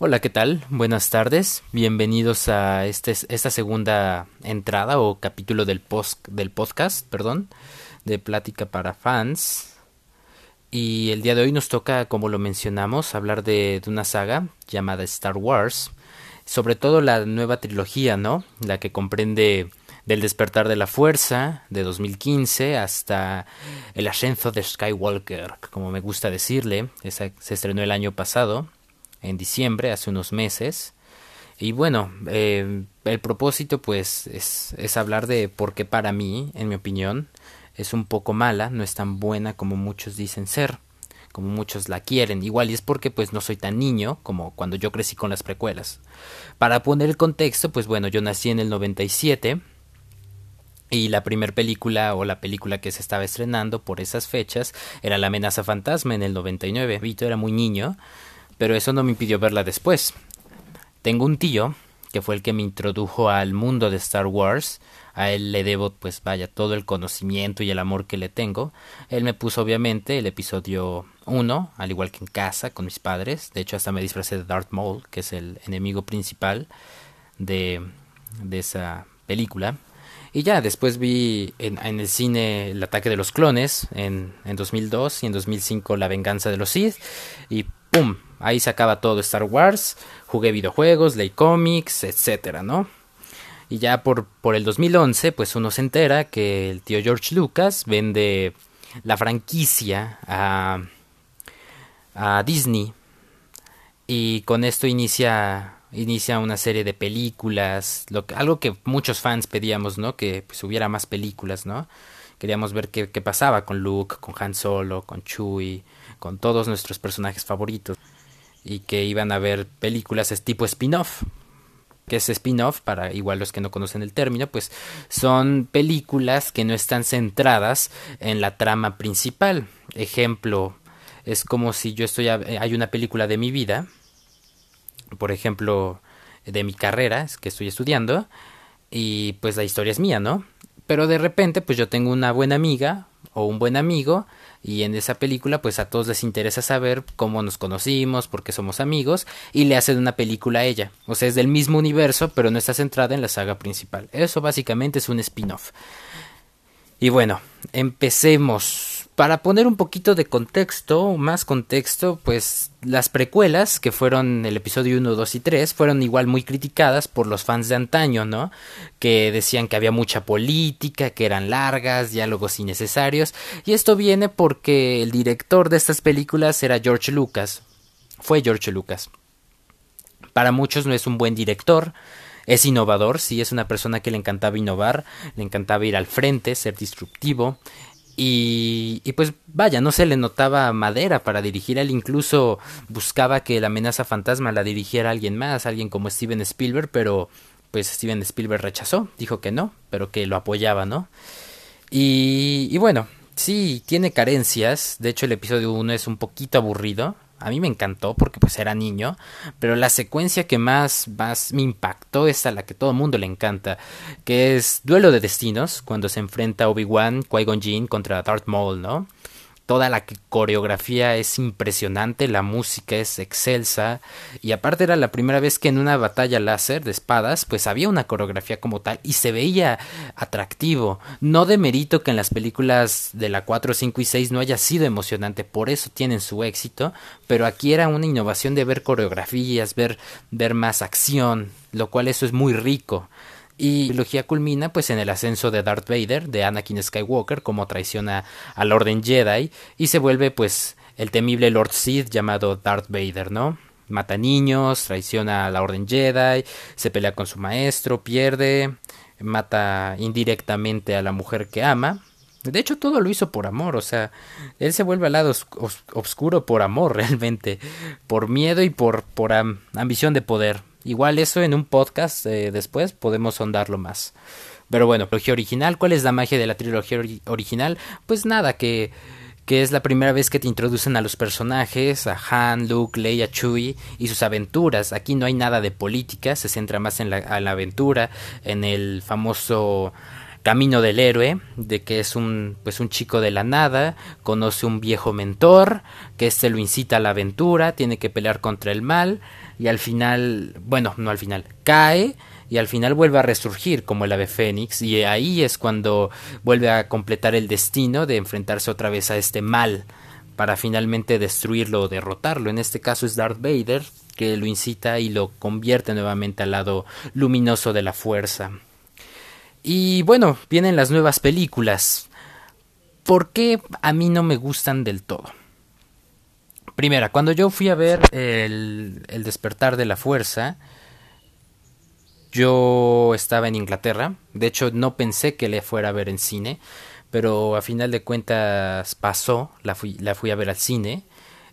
Hola, 0.00 0.20
¿qué 0.20 0.30
tal? 0.30 0.64
Buenas 0.68 1.10
tardes. 1.10 1.64
Bienvenidos 1.72 2.48
a 2.48 2.86
este, 2.86 3.10
esta 3.10 3.50
segunda 3.50 4.28
entrada 4.44 5.00
o 5.00 5.18
capítulo 5.18 5.64
del, 5.64 5.80
post, 5.80 6.28
del 6.28 6.52
podcast, 6.52 7.04
perdón, 7.08 7.48
de 8.04 8.20
Plática 8.20 8.66
para 8.66 8.94
Fans. 8.94 9.74
Y 10.70 11.10
el 11.10 11.22
día 11.22 11.34
de 11.34 11.42
hoy 11.42 11.50
nos 11.50 11.68
toca, 11.68 12.04
como 12.04 12.28
lo 12.28 12.38
mencionamos, 12.38 13.16
hablar 13.16 13.42
de, 13.42 13.80
de 13.84 13.90
una 13.90 14.04
saga 14.04 14.46
llamada 14.68 15.02
Star 15.02 15.36
Wars. 15.36 15.90
Sobre 16.44 16.76
todo 16.76 17.00
la 17.00 17.26
nueva 17.26 17.56
trilogía, 17.56 18.16
¿no? 18.16 18.44
La 18.64 18.78
que 18.78 18.92
comprende 18.92 19.68
del 20.06 20.20
despertar 20.20 20.68
de 20.68 20.76
la 20.76 20.86
fuerza 20.86 21.64
de 21.70 21.82
2015 21.82 22.78
hasta 22.78 23.46
el 23.94 24.06
ascenso 24.06 24.52
de 24.52 24.62
Skywalker, 24.62 25.54
como 25.72 25.90
me 25.90 25.98
gusta 25.98 26.30
decirle. 26.30 26.88
Esa 27.02 27.32
se 27.40 27.54
estrenó 27.54 27.82
el 27.82 27.90
año 27.90 28.12
pasado 28.12 28.68
en 29.22 29.36
diciembre, 29.36 29.92
hace 29.92 30.10
unos 30.10 30.32
meses. 30.32 30.94
Y 31.58 31.72
bueno, 31.72 32.12
eh, 32.28 32.84
el 33.04 33.20
propósito 33.20 33.82
pues 33.82 34.26
es, 34.28 34.74
es 34.78 34.96
hablar 34.96 35.26
de 35.26 35.48
por 35.48 35.74
qué 35.74 35.84
para 35.84 36.12
mí, 36.12 36.52
en 36.54 36.68
mi 36.68 36.76
opinión, 36.76 37.28
es 37.74 37.92
un 37.92 38.04
poco 38.04 38.32
mala, 38.32 38.70
no 38.70 38.82
es 38.82 38.94
tan 38.94 39.18
buena 39.18 39.54
como 39.54 39.76
muchos 39.76 40.16
dicen 40.16 40.46
ser, 40.46 40.78
como 41.32 41.48
muchos 41.48 41.88
la 41.88 42.00
quieren. 42.00 42.42
Igual 42.42 42.70
y 42.70 42.74
es 42.74 42.82
porque 42.82 43.10
pues 43.10 43.32
no 43.32 43.40
soy 43.40 43.56
tan 43.56 43.78
niño 43.78 44.18
como 44.22 44.54
cuando 44.54 44.76
yo 44.76 44.92
crecí 44.92 45.16
con 45.16 45.30
las 45.30 45.42
precuelas. 45.42 46.00
Para 46.58 46.82
poner 46.82 47.08
el 47.08 47.16
contexto, 47.16 47.70
pues 47.70 47.86
bueno, 47.86 48.08
yo 48.08 48.20
nací 48.20 48.50
en 48.50 48.60
el 48.60 48.68
97 48.68 49.60
y 50.90 51.08
la 51.08 51.22
primera 51.22 51.54
película 51.54 52.14
o 52.14 52.24
la 52.24 52.40
película 52.40 52.80
que 52.80 52.90
se 52.92 53.00
estaba 53.00 53.24
estrenando 53.24 53.82
por 53.82 54.00
esas 54.00 54.26
fechas 54.26 54.74
era 55.02 55.18
La 55.18 55.26
amenaza 55.26 55.62
fantasma 55.62 56.14
en 56.14 56.22
el 56.22 56.34
99. 56.34 56.98
Vito 56.98 57.26
era 57.26 57.36
muy 57.36 57.52
niño 57.52 57.96
pero 58.58 58.74
eso 58.74 58.92
no 58.92 59.02
me 59.02 59.12
impidió 59.12 59.38
verla 59.38 59.64
después. 59.64 60.12
Tengo 61.02 61.24
un 61.24 61.38
tío 61.38 61.74
que 62.12 62.22
fue 62.22 62.34
el 62.34 62.42
que 62.42 62.52
me 62.52 62.62
introdujo 62.62 63.28
al 63.28 63.52
mundo 63.52 63.90
de 63.90 63.96
Star 63.96 64.26
Wars. 64.26 64.80
A 65.14 65.30
él 65.30 65.52
le 65.52 65.64
debo, 65.64 65.90
pues 65.90 66.22
vaya, 66.22 66.48
todo 66.48 66.74
el 66.74 66.84
conocimiento 66.84 67.62
y 67.62 67.70
el 67.70 67.78
amor 67.78 68.06
que 68.06 68.16
le 68.16 68.28
tengo. 68.28 68.72
Él 69.10 69.24
me 69.24 69.34
puso 69.34 69.62
obviamente 69.62 70.18
el 70.18 70.26
episodio 70.26 71.06
1, 71.26 71.72
al 71.76 71.90
igual 71.90 72.10
que 72.10 72.18
en 72.18 72.26
casa, 72.26 72.70
con 72.70 72.84
mis 72.86 72.98
padres. 72.98 73.50
De 73.52 73.60
hecho, 73.60 73.76
hasta 73.76 73.92
me 73.92 74.00
disfracé 74.00 74.38
de 74.38 74.44
Darth 74.44 74.70
Maul, 74.70 75.02
que 75.10 75.20
es 75.20 75.32
el 75.32 75.60
enemigo 75.66 76.02
principal 76.02 76.68
de, 77.38 77.82
de 78.42 78.58
esa 78.58 79.06
película. 79.26 79.76
Y 80.32 80.42
ya, 80.42 80.60
después 80.60 80.98
vi 80.98 81.54
en, 81.58 81.78
en, 81.84 82.00
el 82.00 82.08
cine 82.08 82.70
El 82.70 82.82
ataque 82.82 83.08
de 83.08 83.16
los 83.16 83.32
clones 83.32 83.88
en, 83.94 84.34
en 84.44 84.56
2002 84.56 85.22
y 85.22 85.26
en 85.26 85.32
2005 85.32 85.96
La 85.96 86.06
venganza 86.06 86.50
de 86.50 86.58
los 86.58 86.70
Sith. 86.70 86.96
Y 87.48 87.64
¡pum! 87.90 88.16
Ahí 88.40 88.60
se 88.60 88.70
acaba 88.70 89.00
todo 89.00 89.20
Star 89.20 89.42
Wars, 89.42 89.96
jugué 90.26 90.52
videojuegos, 90.52 91.16
leí 91.16 91.30
cómics, 91.30 92.04
etcétera, 92.04 92.62
¿no? 92.62 92.86
Y 93.68 93.78
ya 93.78 94.02
por, 94.02 94.26
por 94.26 94.54
el 94.54 94.64
2011, 94.64 95.32
pues 95.32 95.56
uno 95.56 95.70
se 95.70 95.82
entera 95.82 96.24
que 96.24 96.70
el 96.70 96.80
tío 96.82 97.02
George 97.02 97.34
Lucas 97.34 97.84
vende 97.86 98.54
la 99.02 99.16
franquicia 99.16 100.18
a, 100.26 100.82
a 102.14 102.42
Disney. 102.44 102.94
Y 104.06 104.40
con 104.42 104.64
esto 104.64 104.86
inicia, 104.86 105.74
inicia 105.92 106.38
una 106.38 106.56
serie 106.56 106.82
de 106.84 106.94
películas, 106.94 108.06
lo 108.08 108.24
algo 108.36 108.58
que 108.58 108.74
muchos 108.84 109.20
fans 109.20 109.46
pedíamos, 109.46 109.98
¿no? 109.98 110.16
Que 110.16 110.42
pues, 110.46 110.62
hubiera 110.64 110.88
más 110.88 111.04
películas, 111.04 111.66
¿no? 111.66 111.88
Queríamos 112.38 112.72
ver 112.72 112.88
qué, 112.88 113.10
qué 113.10 113.20
pasaba 113.20 113.66
con 113.66 113.80
Luke, 113.80 114.16
con 114.20 114.34
Han 114.38 114.54
Solo, 114.54 115.02
con 115.02 115.22
Chewie, 115.24 115.82
con 116.18 116.38
todos 116.38 116.68
nuestros 116.68 116.98
personajes 116.98 117.44
favoritos 117.44 117.98
y 118.68 118.80
que 118.80 119.04
iban 119.04 119.32
a 119.32 119.38
ver 119.38 119.66
películas 119.66 120.30
es 120.30 120.42
tipo 120.42 120.66
spin-off. 120.66 121.22
que 122.06 122.16
es 122.16 122.28
spin-off? 122.28 122.80
Para 122.80 123.12
igual 123.12 123.38
los 123.38 123.50
que 123.50 123.60
no 123.60 123.70
conocen 123.70 124.02
el 124.02 124.12
término, 124.12 124.46
pues 124.46 124.70
son 125.08 125.68
películas 125.70 126.52
que 126.52 126.64
no 126.64 126.74
están 126.74 127.04
centradas 127.04 127.90
en 128.20 128.40
la 128.40 128.56
trama 128.56 128.98
principal. 128.98 129.66
Ejemplo, 129.94 130.76
es 131.24 131.44
como 131.44 131.72
si 131.72 131.94
yo 131.94 132.04
estoy 132.04 132.28
hay 132.28 132.74
una 132.74 132.90
película 132.90 133.26
de 133.26 133.38
mi 133.38 133.50
vida, 133.50 133.86
por 135.18 135.32
ejemplo, 135.32 136.00
de 136.44 136.64
mi 136.64 136.74
carrera, 136.74 137.26
que 137.40 137.48
estoy 137.48 137.68
estudiando, 137.68 138.26
y 138.90 139.34
pues 139.34 139.56
la 139.56 139.64
historia 139.64 139.90
es 139.90 139.98
mía, 139.98 140.20
¿no? 140.20 140.44
Pero 140.86 141.06
de 141.06 141.18
repente, 141.18 141.60
pues 141.60 141.76
yo 141.76 141.88
tengo 141.88 142.10
una 142.10 142.32
buena 142.32 142.54
amiga 142.54 143.08
o 143.34 143.44
un 143.44 143.58
buen 143.58 143.76
amigo 143.76 144.26
y 144.62 144.82
en 144.82 144.94
esa 144.94 145.14
película 145.14 145.62
pues 145.62 145.78
a 145.78 145.88
todos 145.88 146.08
les 146.08 146.22
interesa 146.22 146.62
saber 146.62 147.04
cómo 147.16 147.42
nos 147.42 147.58
conocimos, 147.58 148.28
por 148.28 148.42
qué 148.42 148.52
somos 148.52 148.80
amigos 148.80 149.26
y 149.52 149.64
le 149.64 149.76
hacen 149.76 149.98
una 149.98 150.16
película 150.16 150.60
a 150.60 150.64
ella. 150.64 150.90
O 151.06 151.14
sea, 151.14 151.28
es 151.28 151.34
del 151.34 151.48
mismo 151.48 151.78
universo 151.78 152.30
pero 152.34 152.50
no 152.50 152.58
está 152.58 152.74
centrada 152.74 153.14
en 153.14 153.22
la 153.22 153.28
saga 153.28 153.58
principal. 153.58 154.08
Eso 154.12 154.40
básicamente 154.40 154.98
es 154.98 155.08
un 155.08 155.20
spin-off. 155.20 155.72
Y 157.00 157.10
bueno, 157.10 157.40
empecemos 157.72 158.97
para 159.18 159.42
poner 159.42 159.66
un 159.66 159.74
poquito 159.74 160.14
de 160.14 160.26
contexto, 160.26 161.16
más 161.16 161.44
contexto, 161.44 162.20
pues 162.22 162.70
las 162.82 163.08
precuelas, 163.08 163.80
que 163.80 163.90
fueron 163.90 164.46
el 164.46 164.56
episodio 164.56 164.96
1, 164.96 165.16
2 165.16 165.34
y 165.34 165.40
3, 165.40 165.74
fueron 165.74 166.04
igual 166.04 166.28
muy 166.28 166.44
criticadas 166.44 167.08
por 167.08 167.26
los 167.26 167.42
fans 167.42 167.68
de 167.68 167.74
antaño, 167.74 168.24
¿no? 168.24 168.52
Que 169.00 169.32
decían 169.32 169.66
que 169.66 169.74
había 169.74 169.90
mucha 169.90 170.24
política, 170.24 171.10
que 171.10 171.26
eran 171.26 171.50
largas, 171.50 172.12
diálogos 172.12 172.60
innecesarios, 172.60 173.34
y 173.64 173.72
esto 173.72 173.96
viene 173.96 174.28
porque 174.28 175.02
el 175.02 175.10
director 175.10 175.68
de 175.68 175.78
estas 175.78 176.00
películas 176.00 176.62
era 176.62 176.78
George 176.78 177.10
Lucas, 177.10 177.64
fue 178.20 178.40
George 178.40 178.70
Lucas. 178.70 179.10
Para 180.32 180.52
muchos 180.52 180.86
no 180.86 180.94
es 180.94 181.08
un 181.08 181.18
buen 181.18 181.34
director, 181.34 181.92
es 182.48 182.64
innovador, 182.64 183.20
sí, 183.20 183.42
es 183.42 183.52
una 183.52 183.68
persona 183.68 184.00
que 184.00 184.10
le 184.10 184.16
encantaba 184.16 184.56
innovar, 184.56 185.04
le 185.36 185.42
encantaba 185.42 185.84
ir 185.84 185.94
al 185.94 186.06
frente, 186.06 186.54
ser 186.54 186.74
disruptivo, 186.74 187.58
y, 188.20 189.00
y, 189.04 189.12
pues 189.12 189.32
vaya, 189.46 189.80
no 189.80 189.92
se 189.92 190.04
le 190.04 190.16
notaba 190.16 190.72
madera 190.72 191.22
para 191.22 191.40
dirigir. 191.40 191.78
Él 191.78 191.92
incluso 191.92 192.58
buscaba 192.88 193.44
que 193.44 193.60
la 193.60 193.68
amenaza 193.68 194.04
fantasma 194.04 194.50
la 194.50 194.64
dirigiera 194.64 195.10
alguien 195.10 195.38
más, 195.38 195.66
alguien 195.66 195.88
como 195.88 196.10
Steven 196.10 196.40
Spielberg, 196.40 196.88
pero 196.90 197.28
pues 197.70 197.86
Steven 197.86 198.20
Spielberg 198.22 198.60
rechazó, 198.60 199.06
dijo 199.18 199.40
que 199.40 199.52
no, 199.52 199.72
pero 199.88 200.10
que 200.10 200.26
lo 200.26 200.34
apoyaba, 200.34 200.84
¿no? 200.84 201.06
Y, 201.90 202.68
y 202.72 202.78
bueno, 202.78 203.06
sí, 203.36 203.84
tiene 203.86 204.10
carencias. 204.10 204.96
De 204.98 205.10
hecho, 205.10 205.26
el 205.26 205.32
episodio 205.32 205.72
1 205.72 205.92
es 205.92 206.08
un 206.08 206.16
poquito 206.16 206.58
aburrido 206.58 207.14
a 207.40 207.50
mí 207.50 207.60
me 207.60 207.68
encantó 207.68 208.14
porque 208.14 208.40
pues 208.40 208.58
era 208.58 208.74
niño, 208.74 209.16
pero 209.58 209.76
la 209.76 209.88
secuencia 209.88 210.46
que 210.46 210.58
más, 210.58 211.08
más 211.08 211.52
me 211.52 211.62
impactó 211.62 212.28
es 212.28 212.46
a 212.46 212.50
la 212.50 212.64
que 212.64 212.74
todo 212.74 212.90
el 212.90 212.96
mundo 212.96 213.18
le 213.18 213.26
encanta, 213.26 213.78
que 214.24 214.56
es 214.56 214.80
Duelo 214.84 215.10
de 215.10 215.20
Destinos, 215.20 215.82
cuando 215.82 216.08
se 216.08 216.20
enfrenta 216.20 216.68
Obi-Wan, 216.68 217.22
Qui-Gon 217.22 217.60
Jinn 217.60 217.86
contra 217.86 218.22
Darth 218.22 218.46
Maul, 218.46 218.80
¿no? 218.80 219.06
Toda 219.68 219.90
la 219.90 220.06
coreografía 220.30 221.16
es 221.16 221.38
impresionante, 221.38 222.26
la 222.26 222.40
música 222.40 222.96
es 222.96 223.18
excelsa 223.18 224.00
y 224.40 224.52
aparte 224.52 224.84
era 224.84 224.96
la 224.96 225.12
primera 225.12 225.40
vez 225.40 225.58
que 225.58 225.68
en 225.68 225.76
una 225.76 225.98
batalla 225.98 226.40
láser 226.40 226.82
de 226.82 226.90
espadas 226.90 227.44
pues 227.44 227.66
había 227.66 227.90
una 227.90 228.04
coreografía 228.04 228.60
como 228.60 228.80
tal 228.80 228.98
y 229.02 229.12
se 229.12 229.30
veía 229.30 229.78
atractivo. 230.16 231.00
No 231.20 231.44
de 231.44 231.58
mérito 231.58 232.02
que 232.02 232.12
en 232.12 232.16
las 232.16 232.30
películas 232.30 233.10
de 233.12 233.28
la 233.28 233.44
4, 233.44 233.74
5 233.74 234.00
y 234.00 234.04
6 234.06 234.32
no 234.32 234.40
haya 234.40 234.56
sido 234.56 234.86
emocionante, 234.86 235.44
por 235.44 235.68
eso 235.68 235.90
tienen 235.92 236.22
su 236.22 236.44
éxito, 236.44 236.94
pero 237.26 237.44
aquí 237.44 237.74
era 237.74 237.88
una 237.88 238.06
innovación 238.06 238.54
de 238.54 238.64
ver 238.64 238.82
coreografías, 238.82 239.74
ver, 239.74 239.98
ver 240.30 240.54
más 240.54 240.80
acción, 240.80 241.52
lo 241.72 241.90
cual 241.90 242.08
eso 242.08 242.24
es 242.24 242.32
muy 242.32 242.54
rico. 242.54 243.10
Y 243.60 243.82
la 243.82 243.88
trilogía 243.88 244.26
culmina 244.26 244.72
pues 244.72 244.88
en 244.90 245.00
el 245.00 245.10
ascenso 245.10 245.50
de 245.50 245.64
Darth 245.64 245.88
Vader, 245.88 246.28
de 246.28 246.44
Anakin 246.44 246.80
Skywalker, 246.80 247.42
como 247.42 247.66
traiciona 247.66 248.24
al 248.54 248.70
Orden 248.70 249.02
Jedi 249.02 249.50
y 249.76 249.88
se 249.88 249.98
vuelve 249.98 250.30
pues 250.30 250.76
el 250.96 251.10
temible 251.10 251.50
Lord 251.50 251.72
Sith 251.72 252.08
llamado 252.08 252.56
Darth 252.56 252.86
Vader, 252.88 253.32
¿no? 253.32 253.58
Mata 253.88 254.16
niños, 254.16 254.84
traiciona 254.84 255.46
a 255.46 255.50
la 255.50 255.62
Orden 255.62 255.88
Jedi, 255.88 256.44
se 256.76 256.90
pelea 256.90 257.16
con 257.16 257.26
su 257.26 257.40
maestro, 257.40 258.04
pierde, 258.04 258.74
mata 259.18 259.96
indirectamente 259.98 260.94
a 260.94 261.02
la 261.02 261.10
mujer 261.10 261.48
que 261.48 261.64
ama. 261.64 262.04
De 262.44 262.60
hecho, 262.60 262.78
todo 262.78 263.00
lo 263.00 263.10
hizo 263.10 263.32
por 263.32 263.48
amor, 263.48 263.74
o 263.74 263.80
sea, 263.80 264.12
él 264.60 264.72
se 264.72 264.84
vuelve 264.84 265.06
al 265.06 265.12
lado 265.14 265.32
oscuro 265.94 266.46
por 266.46 266.62
amor 266.62 266.96
realmente, 266.96 267.58
por 268.06 268.28
miedo 268.28 268.62
y 268.62 268.70
por, 268.70 269.02
por 269.02 269.32
ambición 269.32 270.14
de 270.14 270.22
poder. 270.22 270.67
Igual 270.84 271.18
eso 271.18 271.42
en 271.42 271.54
un 271.54 271.64
podcast 271.64 272.24
eh, 272.26 272.50
después 272.50 272.92
podemos 272.92 273.36
sondarlo 273.36 273.78
más. 273.78 274.14
Pero 274.70 274.86
bueno, 274.86 275.08
trilogía 275.08 275.32
original, 275.32 275.78
¿cuál 275.78 275.92
es 275.92 276.04
la 276.04 276.12
magia 276.12 276.38
de 276.38 276.46
la 276.46 276.56
trilogía 276.56 277.00
original? 277.26 277.78
Pues 278.06 278.26
nada, 278.26 278.54
que, 278.54 278.92
que 279.46 279.62
es 279.62 279.72
la 279.72 279.82
primera 279.82 280.12
vez 280.12 280.28
que 280.28 280.38
te 280.38 280.46
introducen 280.46 280.96
a 280.96 281.00
los 281.00 281.16
personajes, 281.16 282.06
a 282.06 282.18
Han, 282.30 282.68
Luke, 282.68 283.00
Leia, 283.00 283.30
Chewie 283.30 283.76
y 283.98 284.08
sus 284.08 284.22
aventuras. 284.22 284.92
Aquí 284.92 285.14
no 285.14 285.24
hay 285.24 285.34
nada 285.34 285.60
de 285.60 285.70
política, 285.70 286.36
se 286.36 286.48
centra 286.48 286.78
más 286.80 287.00
en 287.00 287.08
la, 287.08 287.18
en 287.18 287.44
la 287.44 287.52
aventura, 287.52 288.10
en 288.44 288.62
el 288.62 289.02
famoso 289.02 289.94
camino 290.42 290.80
del 290.82 291.00
héroe, 291.00 291.40
de 291.56 291.82
que 291.82 292.00
es 292.00 292.14
un 292.14 292.56
pues 292.62 292.80
un 292.80 292.88
chico 292.88 293.20
de 293.20 293.30
la 293.30 293.44
nada, 293.44 293.96
conoce 294.22 294.66
un 294.66 294.80
viejo 294.80 295.12
mentor, 295.12 295.82
que 296.16 296.26
este 296.26 296.50
lo 296.50 296.58
incita 296.58 296.98
a 296.98 297.00
la 297.00 297.10
aventura, 297.10 297.72
tiene 297.72 297.98
que 297.98 298.10
pelear 298.10 298.40
contra 298.40 298.70
el 298.72 298.82
mal 298.82 299.20
y 299.58 299.66
al 299.66 299.78
final, 299.78 300.54
bueno, 300.64 300.94
no 300.96 301.10
al 301.10 301.18
final, 301.18 301.44
cae 301.64 302.16
y 302.48 302.58
al 302.58 302.68
final 302.68 302.94
vuelve 302.94 303.18
a 303.18 303.22
resurgir 303.22 303.84
como 303.84 304.04
el 304.04 304.12
ave 304.12 304.26
fénix 304.26 304.82
y 304.82 305.02
ahí 305.02 305.42
es 305.42 305.58
cuando 305.58 306.10
vuelve 306.44 306.70
a 306.70 306.88
completar 306.88 307.34
el 307.34 307.48
destino 307.48 308.06
de 308.06 308.16
enfrentarse 308.16 308.70
otra 308.70 308.88
vez 308.88 309.10
a 309.10 309.16
este 309.16 309.42
mal 309.42 309.84
para 310.36 310.56
finalmente 310.56 311.18
destruirlo 311.18 311.82
o 311.82 311.88
derrotarlo. 311.88 312.48
En 312.48 312.58
este 312.58 312.80
caso 312.80 313.06
es 313.06 313.16
Darth 313.16 313.40
Vader 313.40 313.82
que 314.16 314.36
lo 314.36 314.46
incita 314.46 314.98
y 315.00 315.08
lo 315.08 315.32
convierte 315.38 315.94
nuevamente 315.94 316.42
al 316.42 316.52
lado 316.52 316.86
luminoso 317.14 317.72
de 317.72 317.82
la 317.82 317.92
fuerza. 317.92 318.52
Y 319.62 320.02
bueno, 320.02 320.38
vienen 320.48 320.76
las 320.76 320.90
nuevas 320.90 321.20
películas. 321.20 322.08
¿Por 323.02 323.30
qué 323.30 323.60
a 323.82 323.92
mí 323.92 324.08
no 324.08 324.22
me 324.22 324.36
gustan 324.36 324.84
del 324.84 325.02
todo? 325.02 325.24
Primera, 326.78 327.10
cuando 327.10 327.32
yo 327.32 327.50
fui 327.50 327.70
a 327.70 327.74
ver 327.74 327.98
el, 328.12 329.02
el 329.08 329.24
despertar 329.24 329.76
de 329.76 329.84
la 329.84 329.96
fuerza, 329.96 330.58
yo 332.30 333.14
estaba 333.16 333.48
en 333.48 333.56
Inglaterra, 333.56 334.14
de 334.32 334.46
hecho 334.46 334.70
no 334.72 334.96
pensé 334.96 335.34
que 335.34 335.48
le 335.48 335.60
fuera 335.60 335.88
a 335.88 335.92
ver 335.92 336.08
en 336.08 336.18
cine, 336.18 336.60
pero 337.10 337.56
a 337.56 337.62
final 337.62 337.90
de 337.90 338.04
cuentas 338.04 338.94
pasó, 338.94 339.50
la 339.64 339.74
fui, 339.74 339.94
la 339.94 340.14
fui 340.14 340.30
a 340.30 340.36
ver 340.36 340.50
al 340.50 340.56
cine, 340.56 341.02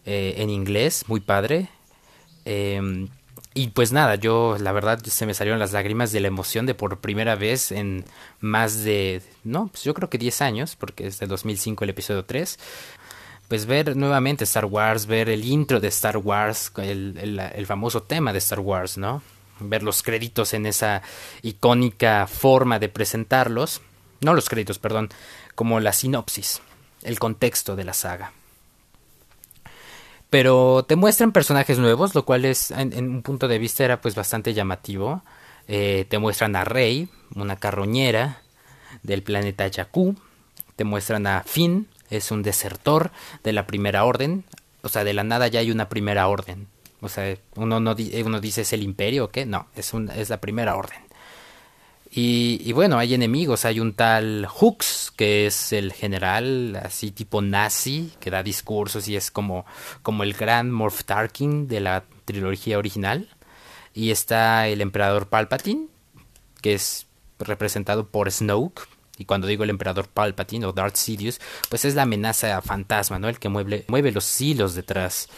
eh, 0.06 0.36
en 0.38 0.52
inglés, 0.52 1.06
muy 1.08 1.22
padre. 1.22 1.70
Em, 2.46 3.08
y 3.56 3.70
pues 3.70 3.92
nada, 3.92 4.14
yo 4.14 4.58
la 4.60 4.74
verdad 4.74 5.04
se 5.04 5.26
me 5.26 5.34
salieron 5.34 5.60
las 5.60 5.74
lágrimas 5.74 6.12
de 6.12 6.20
la 6.20 6.28
emoción 6.28 6.68
de 6.68 6.76
por 6.76 7.02
primera 7.02 7.36
vez 7.36 7.72
en 7.72 8.06
más 8.42 8.84
de, 8.84 9.24
no, 9.44 9.70
pues 9.70 9.86
yo 9.86 9.96
creo 9.96 10.08
que 10.08 10.20
10 10.20 10.44
años, 10.44 10.76
porque 10.76 11.08
es 11.08 11.18
de 11.18 11.26
2005 11.26 11.84
el 11.84 11.90
episodio 11.90 12.26
3. 12.26 12.60
Pues 13.48 13.66
ver 13.66 13.96
nuevamente 13.96 14.44
Star 14.44 14.66
Wars, 14.66 15.06
ver 15.06 15.30
el 15.30 15.46
intro 15.46 15.80
de 15.80 15.90
Star 15.90 16.18
Wars, 16.18 16.72
el, 16.78 17.18
el, 17.18 17.40
el 17.40 17.66
famoso 17.66 18.04
tema 18.04 18.34
de 18.34 18.40
Star 18.40 18.60
Wars, 18.60 18.98
¿no? 18.98 19.22
ver 19.60 19.84
los 19.84 20.04
créditos 20.04 20.54
en 20.54 20.66
esa 20.66 21.02
icónica 21.42 22.28
forma 22.28 22.80
de 22.80 22.90
presentarlos, 22.90 23.82
no 24.22 24.34
los 24.34 24.50
créditos, 24.50 24.80
perdón, 24.80 25.10
como 25.56 25.80
la 25.80 25.94
sinopsis, 25.94 26.62
el 27.04 27.20
contexto 27.20 27.76
de 27.76 27.84
la 27.84 27.94
saga. 27.94 28.34
Pero 30.30 30.84
te 30.88 30.96
muestran 30.96 31.32
personajes 31.32 31.80
nuevos, 31.80 32.16
lo 32.16 32.26
cual 32.26 32.46
es, 32.46 32.72
en, 32.72 33.10
un 33.10 33.22
punto 33.22 33.48
de 33.48 33.60
vista, 33.60 33.86
era 33.86 34.02
pues 34.02 34.16
bastante 34.16 34.54
llamativo. 34.54 35.22
Eh, 35.68 36.06
te 36.10 36.20
muestran 36.20 36.56
a 36.56 36.66
Rey, 36.66 37.10
una 37.36 37.56
carroñera 37.56 38.42
del 39.04 39.24
planeta 39.24 39.70
Jakku. 39.72 40.16
Te 40.76 40.84
muestran 40.84 41.26
a 41.28 41.44
Finn, 41.44 41.88
es 42.10 42.32
un 42.32 42.44
desertor 42.44 43.12
de 43.44 43.54
la 43.54 43.68
Primera 43.68 44.06
Orden. 44.06 44.44
O 44.82 44.90
sea, 44.90 45.04
de 45.04 45.14
la 45.14 45.24
nada 45.24 45.48
ya 45.48 45.60
hay 45.60 45.72
una 45.72 45.90
Primera 45.90 46.28
Orden. 46.28 46.68
O 47.06 47.10
sea, 47.10 47.38
uno, 47.56 47.80
no, 47.80 47.96
uno 48.26 48.42
dice 48.42 48.62
es 48.62 48.74
el 48.74 48.82
imperio 48.82 49.26
o 49.26 49.30
qué, 49.30 49.46
no, 49.46 49.68
es, 49.76 49.94
un, 49.94 50.10
es 50.10 50.30
la 50.30 50.42
primera 50.42 50.76
orden. 50.76 50.98
Y, 52.18 52.72
bueno, 52.72 52.98
hay 52.98 53.14
enemigos, 53.14 53.66
hay 53.66 53.82
un 53.82 53.94
tal 53.94 54.48
Hooks, 54.48 55.12
que 55.18 55.48
es 55.48 55.74
el 55.74 55.92
general 55.92 56.78
así 56.82 57.12
tipo 57.12 57.42
nazi, 57.42 58.14
que 58.22 58.32
da 58.32 58.42
discursos 58.42 59.10
y 59.10 59.18
es 59.18 59.32
como, 59.32 59.66
como 60.02 60.24
el 60.24 60.34
gran 60.34 60.72
Morph 60.72 61.04
Tarkin 61.04 61.68
de 61.68 61.82
la 61.82 62.06
trilogía 62.24 62.78
original. 62.78 63.30
Y 63.94 64.12
está 64.12 64.70
el 64.70 64.80
emperador 64.80 65.28
Palpatine, 65.28 65.88
que 66.62 66.74
es 66.74 67.06
representado 67.38 68.08
por 68.08 68.32
Snoke. 68.32 68.88
Y 69.18 69.26
cuando 69.26 69.48
digo 69.48 69.64
el 69.64 69.70
emperador 69.70 70.08
Palpatine 70.08 70.66
o 70.66 70.74
Darth 70.74 70.96
Sidious, 70.96 71.40
pues 71.70 71.86
es 71.86 71.96
la 71.96 72.04
amenaza 72.04 72.62
fantasma, 72.62 73.20
¿no? 73.20 73.30
El 73.30 73.40
que 73.40 73.50
mueve, 73.50 73.86
mueve 73.88 74.12
los 74.12 74.42
hilos 74.42 74.76
detrás. 74.76 75.30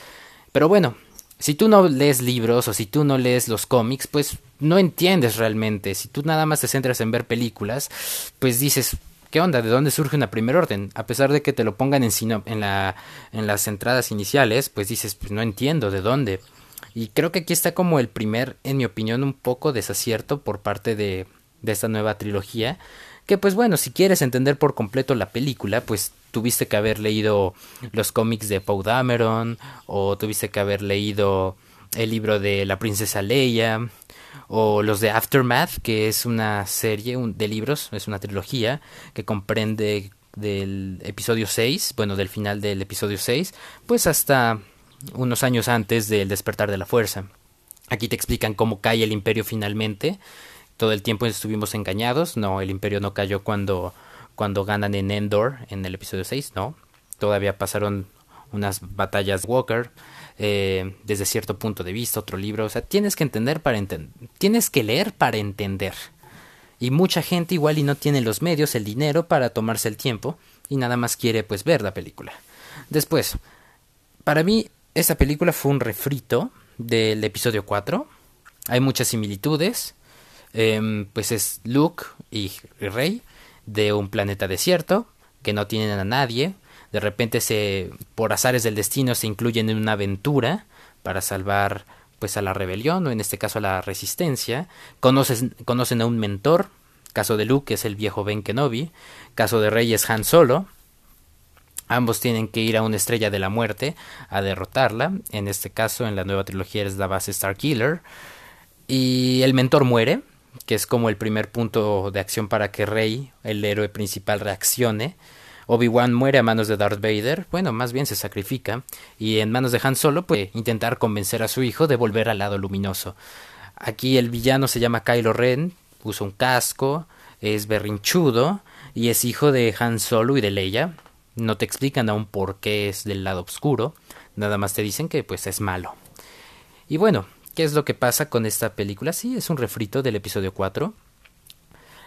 Pero 0.51 0.67
bueno, 0.67 0.95
si 1.39 1.53
tú 1.53 1.67
no 1.67 1.87
lees 1.87 2.21
libros 2.21 2.67
o 2.67 2.73
si 2.73 2.85
tú 2.87 3.03
no 3.03 3.17
lees 3.17 3.47
los 3.47 3.65
cómics, 3.65 4.07
pues 4.07 4.37
no 4.59 4.79
entiendes 4.79 5.37
realmente. 5.37 5.93
Si 5.93 6.07
tú 6.07 6.23
nada 6.23 6.45
más 6.45 6.61
te 6.61 6.67
centras 6.67 6.99
en 7.01 7.11
ver 7.11 7.27
películas, 7.27 7.89
pues 8.39 8.59
dices, 8.59 8.97
¿qué 9.29 9.39
onda? 9.39 9.61
¿De 9.61 9.69
dónde 9.69 9.91
surge 9.91 10.15
una 10.15 10.31
primer 10.31 10.55
orden? 10.55 10.89
A 10.95 11.05
pesar 11.05 11.31
de 11.31 11.43
que 11.43 11.53
te 11.53 11.63
lo 11.63 11.77
pongan 11.77 12.03
en, 12.03 12.11
en, 12.45 12.59
la, 12.59 12.95
en 13.31 13.45
las 13.45 13.67
entradas 13.67 14.11
iniciales, 14.11 14.69
pues 14.69 14.87
dices, 14.87 15.13
pues 15.13 15.31
no 15.31 15.41
entiendo 15.41 15.91
de 15.91 16.01
dónde. 16.01 16.41
Y 16.95 17.09
creo 17.09 17.31
que 17.31 17.39
aquí 17.39 17.53
está 17.53 17.73
como 17.73 17.99
el 17.99 18.07
primer, 18.07 18.57
en 18.63 18.77
mi 18.77 18.85
opinión, 18.85 19.23
un 19.23 19.33
poco 19.33 19.73
desacierto 19.73 20.41
por 20.41 20.61
parte 20.61 20.95
de, 20.95 21.27
de 21.61 21.71
esta 21.71 21.87
nueva 21.87 22.17
trilogía. 22.17 22.79
Que 23.27 23.37
pues 23.37 23.53
bueno, 23.53 23.77
si 23.77 23.91
quieres 23.91 24.21
entender 24.23 24.57
por 24.57 24.73
completo 24.73 25.13
la 25.13 25.29
película, 25.29 25.81
pues 25.81 26.11
tuviste 26.31 26.67
que 26.67 26.77
haber 26.77 26.97
leído 26.97 27.53
los 27.91 28.11
cómics 28.11 28.49
de 28.49 28.61
Poe 28.61 28.83
Dameron 28.83 29.59
o 29.85 30.17
tuviste 30.17 30.49
que 30.49 30.59
haber 30.59 30.81
leído 30.81 31.55
el 31.95 32.09
libro 32.09 32.39
de 32.39 32.65
la 32.65 32.79
princesa 32.79 33.21
Leia 33.21 33.89
o 34.47 34.81
los 34.81 34.99
de 34.99 35.09
Aftermath, 35.09 35.81
que 35.81 36.07
es 36.07 36.25
una 36.25 36.65
serie 36.65 37.17
de 37.17 37.47
libros, 37.47 37.89
es 37.91 38.07
una 38.07 38.19
trilogía 38.19 38.81
que 39.13 39.25
comprende 39.25 40.11
del 40.35 40.99
episodio 41.03 41.47
6, 41.47 41.93
bueno, 41.97 42.15
del 42.15 42.29
final 42.29 42.61
del 42.61 42.81
episodio 42.81 43.17
6, 43.17 43.53
pues 43.85 44.07
hasta 44.07 44.59
unos 45.13 45.43
años 45.43 45.67
antes 45.67 46.07
del 46.07 46.29
despertar 46.29 46.71
de 46.71 46.77
la 46.77 46.85
fuerza. 46.85 47.25
Aquí 47.89 48.07
te 48.07 48.15
explican 48.15 48.53
cómo 48.53 48.81
cae 48.81 49.03
el 49.03 49.11
imperio 49.11 49.43
finalmente. 49.43 50.19
Todo 50.77 50.91
el 50.91 51.01
tiempo 51.01 51.25
estuvimos 51.25 51.75
engañados. 51.75 52.37
No, 52.37 52.61
el 52.61 52.69
imperio 52.69 52.99
no 52.99 53.13
cayó 53.13 53.43
cuando 53.43 53.93
cuando 54.37 54.65
ganan 54.65 54.93
en 54.93 55.09
Endor 55.09 55.57
en 55.69 55.83
el 55.83 55.95
episodio 55.95 56.23
6, 56.23 56.51
no. 56.55 56.75
Todavía 57.17 57.57
pasaron 57.57 58.05
unas 58.51 58.81
batallas 58.81 59.45
Walker 59.45 59.89
eh, 60.37 60.95
desde 61.03 61.25
cierto 61.25 61.57
punto 61.57 61.83
de 61.83 61.91
vista, 61.91 62.19
otro 62.19 62.37
libro. 62.37 62.65
O 62.65 62.69
sea, 62.69 62.83
tienes 62.83 63.15
que 63.15 63.23
entender 63.23 63.61
para 63.61 63.79
entender. 63.79 64.11
Tienes 64.37 64.69
que 64.69 64.83
leer 64.83 65.11
para 65.13 65.37
entender. 65.37 65.95
Y 66.79 66.91
mucha 66.91 67.23
gente 67.23 67.55
igual 67.55 67.79
y 67.79 67.83
no 67.83 67.95
tiene 67.95 68.21
los 68.21 68.43
medios, 68.43 68.75
el 68.75 68.83
dinero 68.83 69.27
para 69.27 69.49
tomarse 69.49 69.87
el 69.87 69.97
tiempo 69.97 70.37
y 70.69 70.77
nada 70.77 70.97
más 70.97 71.17
quiere 71.17 71.43
pues 71.43 71.63
ver 71.63 71.81
la 71.81 71.95
película. 71.95 72.31
Después, 72.91 73.37
para 74.23 74.43
mí 74.43 74.69
esta 74.93 75.15
película 75.15 75.51
fue 75.51 75.71
un 75.71 75.79
refrito 75.79 76.51
del 76.77 77.23
episodio 77.23 77.65
4. 77.65 78.07
Hay 78.67 78.79
muchas 78.81 79.07
similitudes. 79.07 79.95
Em, 80.53 81.05
pues 81.13 81.31
es 81.31 81.61
Luke 81.63 82.05
y 82.31 82.51
Rey 82.79 83.21
de 83.65 83.93
un 83.93 84.09
planeta 84.09 84.47
desierto, 84.47 85.07
que 85.43 85.53
no 85.53 85.67
tienen 85.67 85.91
a 85.99 86.05
nadie, 86.05 86.55
de 86.91 86.99
repente 86.99 87.41
se 87.41 87.91
por 88.15 88.33
azares 88.33 88.63
del 88.63 88.75
destino 88.75 89.13
se 89.15 89.27
incluyen 89.27 89.69
en 89.69 89.77
una 89.77 89.93
aventura 89.93 90.65
para 91.03 91.21
salvar 91.21 91.85
pues 92.19 92.37
a 92.37 92.41
la 92.41 92.53
rebelión 92.53 93.05
o 93.05 93.11
en 93.11 93.19
este 93.19 93.37
caso 93.37 93.59
a 93.59 93.61
la 93.61 93.81
resistencia, 93.81 94.67
conocen, 94.99 96.01
a 96.01 96.05
un 96.05 96.17
mentor, 96.17 96.67
caso 97.13 97.37
de 97.37 97.45
Luke 97.45 97.73
es 97.73 97.85
el 97.85 97.95
viejo 97.95 98.23
Ben 98.23 98.41
Kenobi, 98.41 98.91
caso 99.35 99.59
de 99.59 99.69
Rey 99.69 99.93
es 99.93 100.09
Han 100.09 100.23
Solo, 100.23 100.65
ambos 101.87 102.19
tienen 102.19 102.47
que 102.47 102.61
ir 102.61 102.75
a 102.77 102.81
una 102.81 102.95
estrella 102.95 103.29
de 103.29 103.39
la 103.39 103.49
muerte 103.49 103.95
a 104.29 104.41
derrotarla, 104.41 105.13
en 105.31 105.47
este 105.47 105.69
caso 105.69 106.07
en 106.07 106.15
la 106.15 106.23
nueva 106.23 106.43
trilogía 106.43 106.83
es 106.83 106.97
la 106.97 107.07
base 107.07 107.31
Starkiller, 107.33 108.01
y 108.87 109.41
el 109.43 109.53
mentor 109.53 109.83
muere, 109.83 110.21
que 110.65 110.75
es 110.75 110.87
como 110.87 111.09
el 111.09 111.17
primer 111.17 111.51
punto 111.51 112.11
de 112.11 112.19
acción 112.19 112.47
para 112.47 112.71
que 112.71 112.85
Rey, 112.85 113.31
el 113.43 113.63
héroe 113.63 113.89
principal, 113.89 114.39
reaccione. 114.39 115.15
Obi-Wan 115.67 116.13
muere 116.13 116.39
a 116.39 116.43
manos 116.43 116.67
de 116.67 116.77
Darth 116.77 117.01
Vader, 117.01 117.45
bueno, 117.51 117.73
más 117.73 117.91
bien 117.91 118.05
se 118.05 118.15
sacrifica, 118.15 118.83
y 119.19 119.39
en 119.39 119.51
manos 119.51 119.73
de 119.73 119.81
Han 119.83 119.97
Solo 119.97 120.25
puede 120.25 120.49
intentar 120.53 120.97
convencer 120.97 121.43
a 121.43 121.49
su 121.49 121.61
hijo 121.61 121.87
de 121.87 121.97
volver 121.97 122.29
al 122.29 122.37
lado 122.37 122.57
luminoso. 122.57 123.15
Aquí 123.75 124.17
el 124.17 124.29
villano 124.29 124.67
se 124.67 124.79
llama 124.79 125.03
Kylo 125.03 125.33
Ren, 125.33 125.73
usa 126.03 126.25
un 126.25 126.31
casco, 126.31 127.05
es 127.41 127.67
berrinchudo 127.67 128.61
y 128.93 129.09
es 129.09 129.25
hijo 129.25 129.51
de 129.51 129.75
Han 129.77 129.99
Solo 129.99 130.37
y 130.37 130.41
de 130.41 130.51
Leia. 130.51 130.95
No 131.35 131.57
te 131.57 131.65
explican 131.65 132.09
aún 132.09 132.25
por 132.25 132.59
qué 132.59 132.89
es 132.89 133.03
del 133.03 133.23
lado 133.23 133.41
oscuro, 133.41 133.93
nada 134.35 134.57
más 134.57 134.73
te 134.73 134.81
dicen 134.81 135.09
que 135.09 135.23
pues 135.23 135.47
es 135.47 135.61
malo. 135.61 135.95
Y 136.87 136.97
bueno, 136.97 137.25
¿Qué 137.57 137.63
es 137.63 137.73
lo 137.73 137.85
que 137.85 137.95
pasa 137.95 138.29
con 138.29 138.45
esta 138.45 138.75
película? 138.75 139.13
Sí, 139.13 139.35
es 139.35 139.49
un 139.49 139.57
refrito 139.57 140.03
del 140.03 140.15
episodio 140.15 140.53
4. 140.53 140.93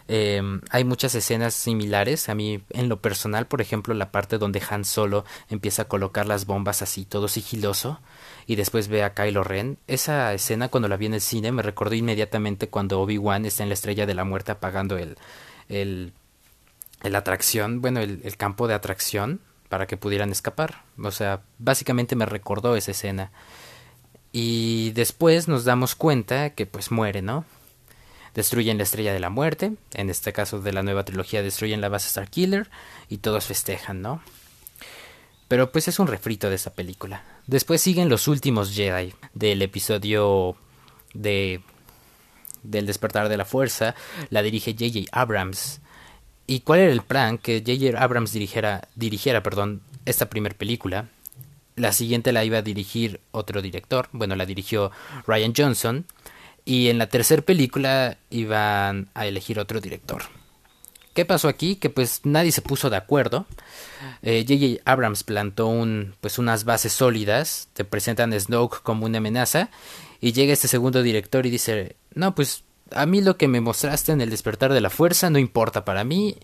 Em, 0.06 0.60
hay 0.70 0.84
muchas 0.84 1.12
escenas 1.16 1.54
similares. 1.54 2.28
A 2.28 2.36
mí, 2.36 2.62
en 2.70 2.88
lo 2.88 3.00
personal, 3.00 3.48
por 3.48 3.60
ejemplo, 3.60 3.92
la 3.94 4.12
parte 4.12 4.38
donde 4.38 4.62
Han 4.70 4.84
Solo 4.84 5.24
empieza 5.48 5.82
a 5.82 5.88
colocar 5.88 6.28
las 6.28 6.46
bombas 6.46 6.82
así, 6.82 7.04
todo 7.04 7.26
sigiloso, 7.26 7.98
y 8.46 8.54
después 8.54 8.86
ve 8.86 9.02
a 9.02 9.12
Kylo 9.12 9.42
Ren. 9.42 9.76
Esa 9.88 10.32
escena, 10.34 10.68
cuando 10.68 10.86
la 10.86 10.96
vi 10.96 11.06
en 11.06 11.14
el 11.14 11.20
cine, 11.20 11.50
me 11.50 11.62
recordó 11.62 11.96
inmediatamente 11.96 12.68
cuando 12.68 13.00
Obi-Wan 13.00 13.44
está 13.44 13.64
en 13.64 13.70
la 13.70 13.74
estrella 13.74 14.06
de 14.06 14.14
la 14.14 14.22
muerte 14.22 14.52
apagando 14.52 14.98
el, 14.98 15.16
el, 15.68 16.12
atracción, 17.16 17.80
bueno, 17.80 17.98
el, 17.98 18.20
el 18.22 18.36
campo 18.36 18.68
de 18.68 18.74
atracción 18.74 19.40
para 19.68 19.88
que 19.88 19.96
pudieran 19.96 20.30
escapar. 20.30 20.84
O 21.02 21.10
sea, 21.10 21.40
básicamente 21.58 22.14
me 22.14 22.26
recordó 22.26 22.76
esa 22.76 22.92
escena. 22.92 23.32
Y 24.32 24.92
después 24.92 25.48
nos 25.48 25.64
damos 25.64 25.94
cuenta 25.94 26.50
que 26.50 26.66
pues 26.66 26.90
muere, 26.90 27.22
¿no? 27.22 27.44
destruyen 28.34 28.76
la 28.76 28.84
estrella 28.84 29.12
de 29.12 29.20
la 29.20 29.30
muerte, 29.30 29.72
en 29.94 30.10
este 30.10 30.32
caso 30.32 30.60
de 30.60 30.72
la 30.72 30.82
nueva 30.82 31.04
trilogía 31.04 31.42
destruyen 31.42 31.80
la 31.80 31.88
base 31.88 32.08
Starkiller 32.10 32.70
y 33.08 33.18
todos 33.18 33.46
festejan, 33.46 34.02
¿no? 34.02 34.22
Pero 35.48 35.72
pues 35.72 35.88
es 35.88 35.98
un 35.98 36.06
refrito 36.06 36.48
de 36.48 36.54
esa 36.54 36.72
película. 36.72 37.24
Después 37.46 37.82
siguen 37.82 38.08
los 38.08 38.28
últimos 38.28 38.72
Jedi 38.72 39.14
del 39.34 39.62
episodio 39.62 40.56
de 41.12 41.60
del 42.62 42.86
despertar 42.86 43.30
de 43.30 43.38
la 43.38 43.46
fuerza, 43.46 43.94
la 44.28 44.42
dirige 44.42 44.72
J.J. 44.72 45.08
Abrams. 45.12 45.80
¿Y 46.46 46.60
cuál 46.60 46.80
era 46.80 46.92
el 46.92 47.00
plan? 47.00 47.38
Que 47.38 47.60
J.J. 47.66 47.98
Abrams 47.98 48.32
dirigiera, 48.32 48.88
dirigiera 48.94 49.42
perdón, 49.42 49.82
esta 50.04 50.28
primera 50.28 50.54
película. 50.56 51.08
La 51.80 51.92
siguiente 51.92 52.32
la 52.32 52.44
iba 52.44 52.58
a 52.58 52.62
dirigir 52.62 53.20
otro 53.30 53.62
director, 53.62 54.08
bueno, 54.12 54.36
la 54.36 54.44
dirigió 54.44 54.90
Ryan 55.26 55.54
Johnson. 55.56 56.06
Y 56.66 56.88
en 56.88 56.98
la 56.98 57.08
tercera 57.08 57.40
película 57.40 58.18
iban 58.28 59.08
a 59.14 59.26
elegir 59.26 59.58
otro 59.58 59.80
director. 59.80 60.22
¿Qué 61.14 61.24
pasó 61.24 61.48
aquí? 61.48 61.76
Que 61.76 61.88
pues 61.90 62.20
nadie 62.24 62.52
se 62.52 62.62
puso 62.62 62.90
de 62.90 62.96
acuerdo. 62.96 63.46
J.J. 64.22 64.54
Eh, 64.54 64.80
Abrams 64.84 65.24
plantó 65.24 65.66
un, 65.68 66.14
pues 66.20 66.38
unas 66.38 66.64
bases 66.64 66.92
sólidas, 66.92 67.68
te 67.72 67.84
presentan 67.84 68.32
a 68.32 68.38
Snoke 68.38 68.82
como 68.82 69.06
una 69.06 69.18
amenaza 69.18 69.70
y 70.20 70.32
llega 70.32 70.52
este 70.52 70.68
segundo 70.68 71.02
director 71.02 71.46
y 71.46 71.50
dice, 71.50 71.96
no, 72.14 72.34
pues 72.34 72.62
a 72.92 73.06
mí 73.06 73.22
lo 73.22 73.36
que 73.36 73.48
me 73.48 73.60
mostraste 73.60 74.12
en 74.12 74.20
el 74.20 74.30
despertar 74.30 74.72
de 74.72 74.80
la 74.80 74.90
fuerza 74.90 75.30
no 75.30 75.38
importa 75.38 75.84
para 75.84 76.04
mí, 76.04 76.36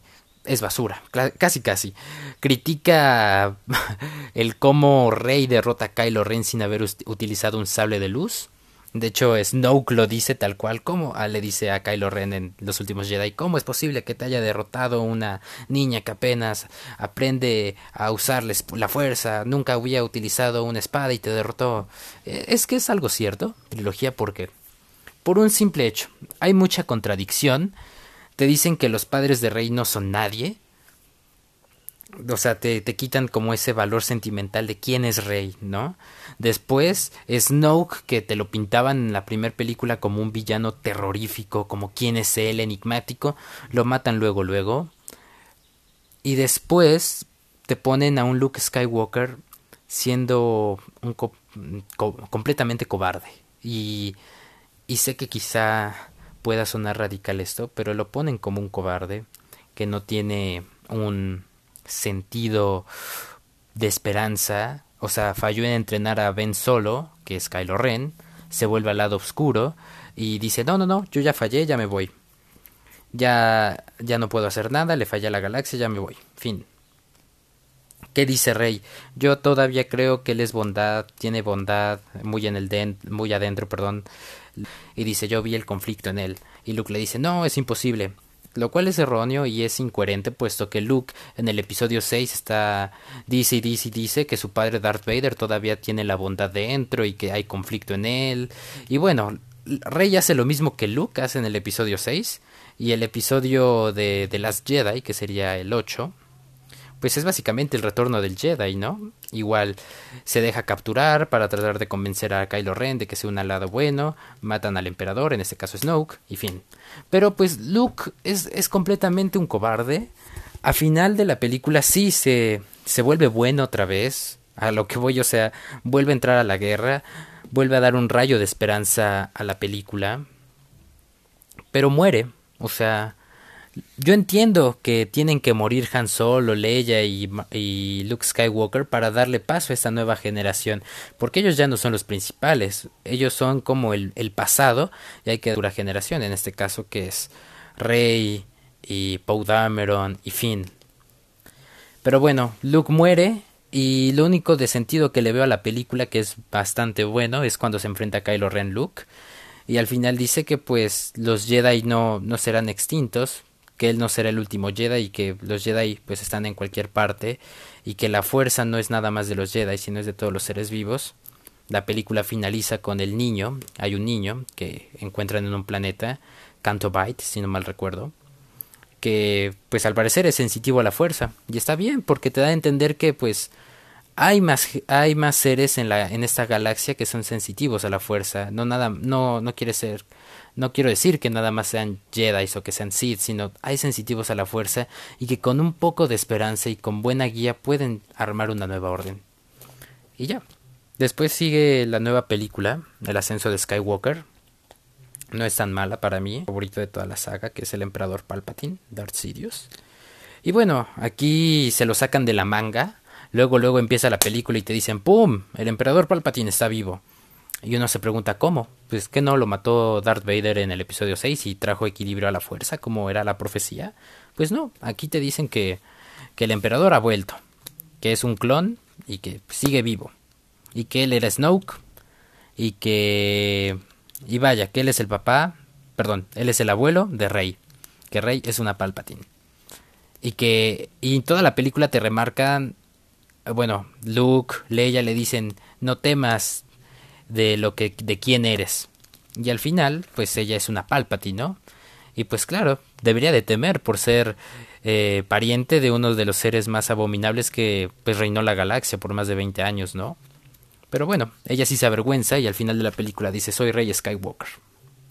es 0.46 0.60
basura, 0.60 1.02
casi 1.38 1.60
casi. 1.60 1.94
Critica 2.40 3.56
el 4.34 4.56
cómo 4.56 5.10
Rey 5.10 5.46
derrota 5.46 5.86
a 5.86 5.88
Kylo 5.88 6.24
Ren 6.24 6.44
sin 6.44 6.62
haber 6.62 6.82
utilizado 6.82 7.58
un 7.58 7.66
sable 7.66 7.98
de 8.00 8.08
luz. 8.08 8.48
De 8.92 9.08
hecho, 9.08 9.36
Snoke 9.42 9.90
lo 9.92 10.06
dice 10.06 10.34
tal 10.34 10.56
cual 10.56 10.82
como 10.82 11.12
ah, 11.14 11.28
le 11.28 11.42
dice 11.42 11.70
a 11.70 11.82
Kylo 11.82 12.08
Ren 12.08 12.32
en 12.32 12.54
los 12.60 12.80
últimos 12.80 13.08
Jedi, 13.08 13.32
¿cómo 13.32 13.58
es 13.58 13.64
posible 13.64 14.04
que 14.04 14.14
te 14.14 14.24
haya 14.24 14.40
derrotado 14.40 15.02
una 15.02 15.42
niña 15.68 16.00
que 16.00 16.12
apenas 16.12 16.66
aprende 16.96 17.76
a 17.92 18.10
usar 18.10 18.42
la 18.44 18.88
fuerza, 18.88 19.44
nunca 19.44 19.74
había 19.74 20.02
utilizado 20.02 20.64
una 20.64 20.78
espada 20.78 21.12
y 21.12 21.18
te 21.18 21.28
derrotó? 21.28 21.88
Eh, 22.24 22.46
es 22.48 22.66
que 22.66 22.76
es 22.76 22.88
algo 22.88 23.10
cierto, 23.10 23.54
trilogía, 23.68 24.16
porque 24.16 24.48
por 25.22 25.40
un 25.40 25.50
simple 25.50 25.86
hecho, 25.86 26.08
hay 26.38 26.54
mucha 26.54 26.84
contradicción, 26.84 27.74
te 28.36 28.46
dicen 28.46 28.76
que 28.76 28.88
los 28.88 29.04
padres 29.04 29.40
de 29.40 29.50
Rey 29.50 29.70
no 29.70 29.84
son 29.84 30.10
nadie, 30.10 30.58
o 32.30 32.36
sea, 32.36 32.58
te, 32.60 32.80
te, 32.80 32.96
quitan 32.96 33.28
como 33.28 33.52
ese 33.52 33.72
valor 33.72 34.02
sentimental 34.02 34.66
de 34.66 34.78
quién 34.78 35.04
es 35.04 35.24
rey, 35.24 35.54
¿no? 35.60 35.96
Después, 36.38 37.12
Snoke, 37.28 38.02
que 38.06 38.22
te 38.22 38.36
lo 38.36 38.50
pintaban 38.50 39.08
en 39.08 39.12
la 39.12 39.26
primera 39.26 39.54
película 39.54 40.00
como 40.00 40.22
un 40.22 40.32
villano 40.32 40.72
terrorífico, 40.72 41.68
como 41.68 41.92
quién 41.92 42.16
es 42.16 42.38
él, 42.38 42.60
enigmático, 42.60 43.36
lo 43.70 43.84
matan 43.84 44.18
luego, 44.18 44.44
luego. 44.44 44.88
Y 46.22 46.36
después 46.36 47.26
te 47.66 47.76
ponen 47.76 48.18
a 48.18 48.24
un 48.24 48.38
Luke 48.38 48.60
Skywalker 48.60 49.36
siendo 49.86 50.78
un 51.02 51.14
completamente 52.30 52.86
cobarde. 52.86 53.28
Y, 53.62 54.16
y 54.86 54.96
sé 54.98 55.16
que 55.16 55.28
quizá 55.28 56.10
pueda 56.46 56.64
sonar 56.64 56.96
radical 56.96 57.40
esto, 57.40 57.66
pero 57.74 57.92
lo 57.92 58.12
ponen 58.12 58.38
como 58.38 58.60
un 58.60 58.68
cobarde 58.68 59.24
que 59.74 59.84
no 59.84 60.04
tiene 60.04 60.62
un 60.88 61.42
sentido 61.84 62.86
de 63.74 63.88
esperanza, 63.88 64.84
o 65.00 65.08
sea, 65.08 65.34
falló 65.34 65.64
en 65.64 65.72
entrenar 65.72 66.20
a 66.20 66.30
Ben 66.30 66.54
Solo, 66.54 67.10
que 67.24 67.34
es 67.34 67.48
Kylo 67.48 67.76
Ren, 67.76 68.12
se 68.48 68.64
vuelve 68.64 68.92
al 68.92 68.98
lado 68.98 69.16
oscuro 69.16 69.74
y 70.14 70.38
dice, 70.38 70.62
no, 70.62 70.78
no, 70.78 70.86
no, 70.86 71.04
yo 71.10 71.20
ya 71.20 71.32
fallé, 71.32 71.66
ya 71.66 71.76
me 71.76 71.86
voy. 71.86 72.12
Ya, 73.10 73.82
ya 73.98 74.18
no 74.18 74.28
puedo 74.28 74.46
hacer 74.46 74.70
nada, 74.70 74.94
le 74.94 75.04
falla 75.04 75.30
la 75.30 75.40
galaxia, 75.40 75.80
ya 75.80 75.88
me 75.88 75.98
voy. 75.98 76.16
Fin. 76.36 76.64
¿Qué 78.12 78.24
dice 78.24 78.54
Rey? 78.54 78.82
Yo 79.16 79.38
todavía 79.38 79.88
creo 79.88 80.22
que 80.22 80.30
él 80.30 80.40
es 80.40 80.52
bondad, 80.52 81.06
tiene 81.18 81.42
bondad 81.42 81.98
muy 82.22 82.46
en 82.46 82.54
el 82.54 82.96
muy 83.10 83.32
adentro, 83.32 83.68
perdón. 83.68 84.04
Y 84.94 85.04
dice, 85.04 85.28
yo 85.28 85.42
vi 85.42 85.54
el 85.54 85.66
conflicto 85.66 86.10
en 86.10 86.18
él. 86.18 86.38
Y 86.64 86.72
Luke 86.72 86.92
le 86.92 86.98
dice, 86.98 87.18
no, 87.18 87.44
es 87.44 87.56
imposible. 87.58 88.12
Lo 88.56 88.70
cual 88.70 88.88
es 88.88 88.98
erróneo 88.98 89.44
y 89.44 89.62
es 89.62 89.78
incoherente 89.80 90.30
puesto 90.30 90.70
que 90.70 90.80
Luke 90.80 91.14
en 91.36 91.48
el 91.48 91.58
episodio 91.58 92.00
6 92.00 92.32
está 92.32 92.92
dice 93.26 93.56
y 93.56 93.60
dice 93.60 93.88
y 93.88 93.90
dice 93.90 94.26
que 94.26 94.38
su 94.38 94.50
padre 94.50 94.80
Darth 94.80 95.04
Vader 95.04 95.34
todavía 95.34 95.78
tiene 95.78 96.04
la 96.04 96.16
bondad 96.16 96.50
dentro 96.50 97.04
y 97.04 97.12
que 97.12 97.32
hay 97.32 97.44
conflicto 97.44 97.92
en 97.92 98.06
él. 98.06 98.50
Y 98.88 98.96
bueno 98.96 99.38
Rey 99.66 100.16
hace 100.16 100.34
lo 100.34 100.46
mismo 100.46 100.76
que 100.76 100.88
Luke 100.88 101.20
hace 101.20 101.38
en 101.38 101.44
el 101.44 101.54
episodio 101.54 101.98
6 101.98 102.40
y 102.78 102.92
el 102.92 103.02
episodio 103.02 103.92
de 103.92 104.26
The 104.30 104.38
Last 104.38 104.66
Jedi 104.66 105.02
que 105.02 105.12
sería 105.12 105.58
el 105.58 105.72
8 105.72 106.12
pues 107.00 107.16
es 107.16 107.24
básicamente 107.24 107.76
el 107.76 107.82
retorno 107.82 108.22
del 108.22 108.36
Jedi, 108.36 108.74
¿no? 108.76 109.12
Igual 109.32 109.76
se 110.24 110.40
deja 110.40 110.64
capturar 110.64 111.28
para 111.28 111.48
tratar 111.48 111.78
de 111.78 111.88
convencer 111.88 112.32
a 112.32 112.48
Kylo 112.48 112.74
Ren 112.74 112.98
de 112.98 113.06
que 113.06 113.16
sea 113.16 113.28
un 113.28 113.38
alado 113.38 113.68
bueno, 113.68 114.16
matan 114.40 114.76
al 114.76 114.86
emperador, 114.86 115.32
en 115.32 115.40
este 115.40 115.56
caso 115.56 115.76
Snoke, 115.76 116.18
y 116.28 116.36
fin. 116.36 116.62
Pero 117.10 117.36
pues 117.36 117.60
Luke 117.60 118.12
es, 118.24 118.46
es 118.46 118.68
completamente 118.68 119.38
un 119.38 119.46
cobarde. 119.46 120.08
A 120.62 120.72
final 120.72 121.16
de 121.16 121.26
la 121.26 121.38
película 121.38 121.82
sí 121.82 122.10
se, 122.10 122.62
se 122.84 123.02
vuelve 123.02 123.26
bueno 123.26 123.64
otra 123.64 123.84
vez, 123.84 124.38
a 124.56 124.72
lo 124.72 124.88
que 124.88 124.98
voy, 124.98 125.20
o 125.20 125.24
sea, 125.24 125.52
vuelve 125.84 126.12
a 126.12 126.14
entrar 126.14 126.38
a 126.38 126.44
la 126.44 126.56
guerra, 126.56 127.04
vuelve 127.50 127.76
a 127.76 127.80
dar 127.80 127.94
un 127.94 128.08
rayo 128.08 128.38
de 128.38 128.44
esperanza 128.44 129.30
a 129.34 129.44
la 129.44 129.58
película, 129.58 130.24
pero 131.70 131.90
muere, 131.90 132.26
o 132.58 132.68
sea, 132.68 133.16
yo 133.98 134.14
entiendo 134.14 134.78
que 134.82 135.04
tienen 135.06 135.40
que 135.40 135.52
morir 135.52 135.88
Han 135.92 136.08
Solo, 136.08 136.54
Leia 136.54 137.02
y, 137.02 138.04
Luke 138.04 138.24
Skywalker 138.24 138.88
para 138.88 139.10
darle 139.10 139.40
paso 139.40 139.72
a 139.72 139.74
esta 139.74 139.90
nueva 139.90 140.16
generación, 140.16 140.82
porque 141.18 141.40
ellos 141.40 141.56
ya 141.56 141.68
no 141.68 141.76
son 141.76 141.92
los 141.92 142.04
principales, 142.04 142.88
ellos 143.04 143.34
son 143.34 143.60
como 143.60 143.92
el, 143.92 144.12
pasado 144.34 144.90
y 145.24 145.30
hay 145.30 145.38
que 145.38 145.54
dura 145.54 145.70
generación, 145.70 146.22
en 146.22 146.32
este 146.32 146.52
caso 146.52 146.88
que 146.88 147.06
es 147.06 147.30
Rey 147.76 148.44
y 148.82 149.18
Poe 149.18 149.44
Dameron 149.44 150.18
y 150.24 150.30
Finn. 150.30 150.66
Pero 152.02 152.20
bueno, 152.20 152.54
Luke 152.62 152.92
muere 152.92 153.42
y 153.70 154.12
lo 154.12 154.24
único 154.24 154.56
de 154.56 154.68
sentido 154.68 155.12
que 155.12 155.22
le 155.22 155.32
veo 155.32 155.42
a 155.42 155.48
la 155.48 155.62
película 155.62 156.06
que 156.06 156.20
es 156.20 156.36
bastante 156.50 157.04
bueno 157.04 157.42
es 157.42 157.58
cuando 157.58 157.78
se 157.78 157.88
enfrenta 157.88 158.18
a 158.18 158.20
Kylo 158.22 158.48
Ren 158.48 158.72
Luke 158.72 159.02
y 159.66 159.78
al 159.78 159.86
final 159.86 160.16
dice 160.16 160.44
que 160.44 160.56
pues 160.56 161.12
los 161.16 161.46
Jedi 161.46 161.82
no, 161.82 162.20
no 162.20 162.38
serán 162.38 162.68
extintos 162.68 163.42
que 163.76 163.90
él 163.90 163.98
no 163.98 164.08
será 164.08 164.30
el 164.30 164.38
último 164.38 164.68
Jedi 164.68 165.04
y 165.04 165.08
que 165.10 165.36
los 165.40 165.62
Jedi 165.64 166.00
pues 166.04 166.22
están 166.22 166.46
en 166.46 166.54
cualquier 166.54 166.88
parte 166.88 167.38
y 167.84 167.94
que 167.94 168.08
la 168.08 168.22
fuerza 168.22 168.64
no 168.64 168.78
es 168.78 168.90
nada 168.90 169.10
más 169.10 169.28
de 169.28 169.34
los 169.34 169.52
Jedi 169.52 169.78
sino 169.78 170.00
es 170.00 170.06
de 170.06 170.12
todos 170.12 170.32
los 170.32 170.42
seres 170.42 170.70
vivos. 170.70 171.14
La 171.68 171.84
película 171.84 172.22
finaliza 172.22 172.78
con 172.78 173.00
el 173.00 173.16
niño, 173.16 173.58
hay 173.78 173.96
un 173.96 174.04
niño 174.04 174.44
que 174.54 174.88
encuentran 175.00 175.44
en 175.44 175.54
un 175.54 175.64
planeta, 175.64 176.20
Canto 176.62 176.90
Bite, 176.90 177.24
si 177.24 177.40
no 177.40 177.48
mal 177.48 177.64
recuerdo, 177.64 178.12
que 179.00 179.54
pues 179.68 179.84
al 179.84 179.94
parecer 179.94 180.26
es 180.26 180.36
sensitivo 180.36 180.78
a 180.80 180.84
la 180.84 180.92
fuerza. 180.92 181.32
Y 181.52 181.56
está 181.58 181.74
bien 181.74 182.02
porque 182.02 182.30
te 182.30 182.40
da 182.40 182.48
a 182.48 182.52
entender 182.52 182.96
que 182.96 183.14
pues 183.14 183.50
hay 184.16 184.40
más 184.40 184.68
hay 184.86 185.14
más 185.14 185.36
seres 185.36 185.76
en 185.76 185.88
la 185.88 186.08
en 186.08 186.24
esta 186.24 186.46
galaxia 186.46 186.94
que 186.94 187.04
son 187.04 187.24
sensitivos 187.24 187.84
a 187.84 187.90
la 187.90 188.00
fuerza, 188.00 188.50
no 188.50 188.64
nada 188.64 188.88
no 188.88 189.40
no 189.40 189.54
quiere 189.54 189.74
ser 189.74 190.04
no 190.56 190.72
quiero 190.72 190.88
decir 190.88 191.20
que 191.20 191.30
nada 191.30 191.50
más 191.50 191.68
sean 191.68 192.00
Jedi 192.12 192.48
o 192.56 192.62
que 192.62 192.72
sean 192.72 192.90
Sith, 192.90 193.20
sino 193.20 193.52
hay 193.60 193.76
sensitivos 193.76 194.30
a 194.30 194.34
la 194.34 194.46
fuerza 194.46 194.88
y 195.18 195.26
que 195.26 195.38
con 195.38 195.60
un 195.60 195.74
poco 195.74 196.08
de 196.08 196.14
esperanza 196.14 196.70
y 196.70 196.76
con 196.76 197.02
buena 197.02 197.26
guía 197.26 197.54
pueden 197.54 198.00
armar 198.16 198.50
una 198.50 198.66
nueva 198.66 198.90
orden. 198.90 199.20
Y 200.16 200.26
ya. 200.26 200.42
Después 200.98 201.30
sigue 201.30 201.84
la 201.86 202.00
nueva 202.00 202.26
película, 202.26 202.80
El 203.06 203.18
ascenso 203.18 203.50
de 203.50 203.58
Skywalker. 203.58 204.24
No 205.30 205.44
es 205.44 205.54
tan 205.56 205.72
mala 205.74 206.00
para 206.00 206.20
mí, 206.20 206.44
favorito 206.46 206.80
de 206.80 206.86
toda 206.86 207.04
la 207.04 207.16
saga, 207.16 207.50
que 207.50 207.62
es 207.62 207.74
el 207.74 207.82
emperador 207.82 208.22
Palpatine, 208.24 208.78
Darth 208.90 209.14
Sidious. 209.14 209.68
Y 210.42 210.52
bueno, 210.52 210.88
aquí 210.96 211.70
se 211.70 211.84
lo 211.84 211.92
sacan 211.92 212.24
de 212.24 212.32
la 212.32 212.46
manga. 212.46 213.00
Luego, 213.32 213.58
luego 213.58 213.78
empieza 213.78 214.08
la 214.08 214.18
película 214.18 214.56
y 214.56 214.62
te 214.62 214.72
dicen, 214.72 215.00
¡pum! 215.00 215.42
El 215.58 215.68
emperador 215.68 216.06
Palpatine 216.06 216.48
está 216.48 216.68
vivo. 216.68 217.02
Y 217.66 217.74
uno 217.74 217.88
se 217.88 217.98
pregunta 217.98 218.38
cómo. 218.38 218.68
Pues 218.88 219.08
que 219.08 219.20
no 219.20 219.36
lo 219.36 219.48
mató 219.48 220.00
Darth 220.00 220.24
Vader 220.24 220.58
en 220.58 220.70
el 220.70 220.80
episodio 220.80 221.16
6 221.16 221.46
y 221.46 221.56
trajo 221.56 221.88
equilibrio 221.88 222.28
a 222.28 222.30
la 222.30 222.38
fuerza, 222.38 222.78
como 222.78 223.10
era 223.10 223.24
la 223.24 223.38
profecía. 223.38 223.92
Pues 224.36 224.52
no, 224.52 224.70
aquí 224.80 225.08
te 225.08 225.18
dicen 225.18 225.48
que, 225.48 225.80
que 226.36 226.44
el 226.44 226.52
emperador 226.52 226.94
ha 226.94 227.00
vuelto, 227.00 227.34
que 228.00 228.12
es 228.12 228.22
un 228.22 228.36
clon 228.36 228.78
y 229.08 229.18
que 229.18 229.40
sigue 229.48 229.82
vivo. 229.82 230.12
Y 230.74 230.84
que 230.84 231.02
él 231.02 231.12
era 231.12 231.28
Snoke 231.28 231.80
y 232.56 232.72
que... 232.72 233.76
Y 234.28 234.38
vaya, 234.38 234.68
que 234.68 234.82
él 234.82 234.88
es 234.88 235.00
el 235.00 235.08
papá, 235.08 235.56
perdón, 235.96 236.26
él 236.36 236.48
es 236.48 236.60
el 236.60 236.70
abuelo 236.70 237.08
de 237.10 237.28
Rey, 237.28 237.58
que 238.10 238.20
Rey 238.20 238.42
es 238.44 238.60
una 238.60 238.78
Palpatine. 238.78 239.22
Y 240.22 240.32
que 240.32 240.88
y 241.00 241.18
toda 241.22 241.42
la 241.42 241.56
película 241.56 241.88
te 241.88 241.98
remarcan, 241.98 242.76
bueno, 243.44 243.88
Luke, 244.04 244.54
Leia 244.68 245.02
le 245.02 245.14
dicen, 245.14 245.56
no 245.80 245.98
temas, 245.98 246.64
de 247.28 247.56
lo 247.56 247.74
que 247.74 247.94
de 247.96 248.18
quién 248.18 248.44
eres. 248.44 248.88
Y 249.36 249.50
al 249.50 249.58
final, 249.58 250.06
pues 250.14 250.36
ella 250.36 250.56
es 250.56 250.68
una 250.68 250.86
Palpatine, 250.86 251.42
¿no? 251.42 251.58
Y 252.14 252.24
pues 252.24 252.46
claro, 252.46 252.80
debería 253.02 253.30
de 253.30 253.42
temer 253.42 253.80
por 253.80 253.98
ser 253.98 254.36
eh, 254.82 255.22
pariente 255.28 255.80
de 255.80 255.90
uno 255.90 256.14
de 256.14 256.24
los 256.24 256.36
seres 256.36 256.66
más 256.66 256.90
abominables 256.90 257.50
que 257.50 257.90
pues 258.04 258.18
reinó 258.18 258.40
la 258.40 258.54
galaxia 258.54 258.98
por 258.98 259.12
más 259.12 259.28
de 259.28 259.34
20 259.34 259.62
años, 259.62 259.94
¿no? 259.94 260.16
Pero 260.88 261.04
bueno, 261.04 261.32
ella 261.44 261.66
sí 261.66 261.76
se 261.76 261.84
avergüenza 261.84 262.38
y 262.38 262.46
al 262.46 262.54
final 262.54 262.78
de 262.78 262.84
la 262.84 262.90
película 262.90 263.30
dice 263.30 263.52
soy 263.52 263.70
Rey 263.70 263.92
Skywalker. 263.92 264.48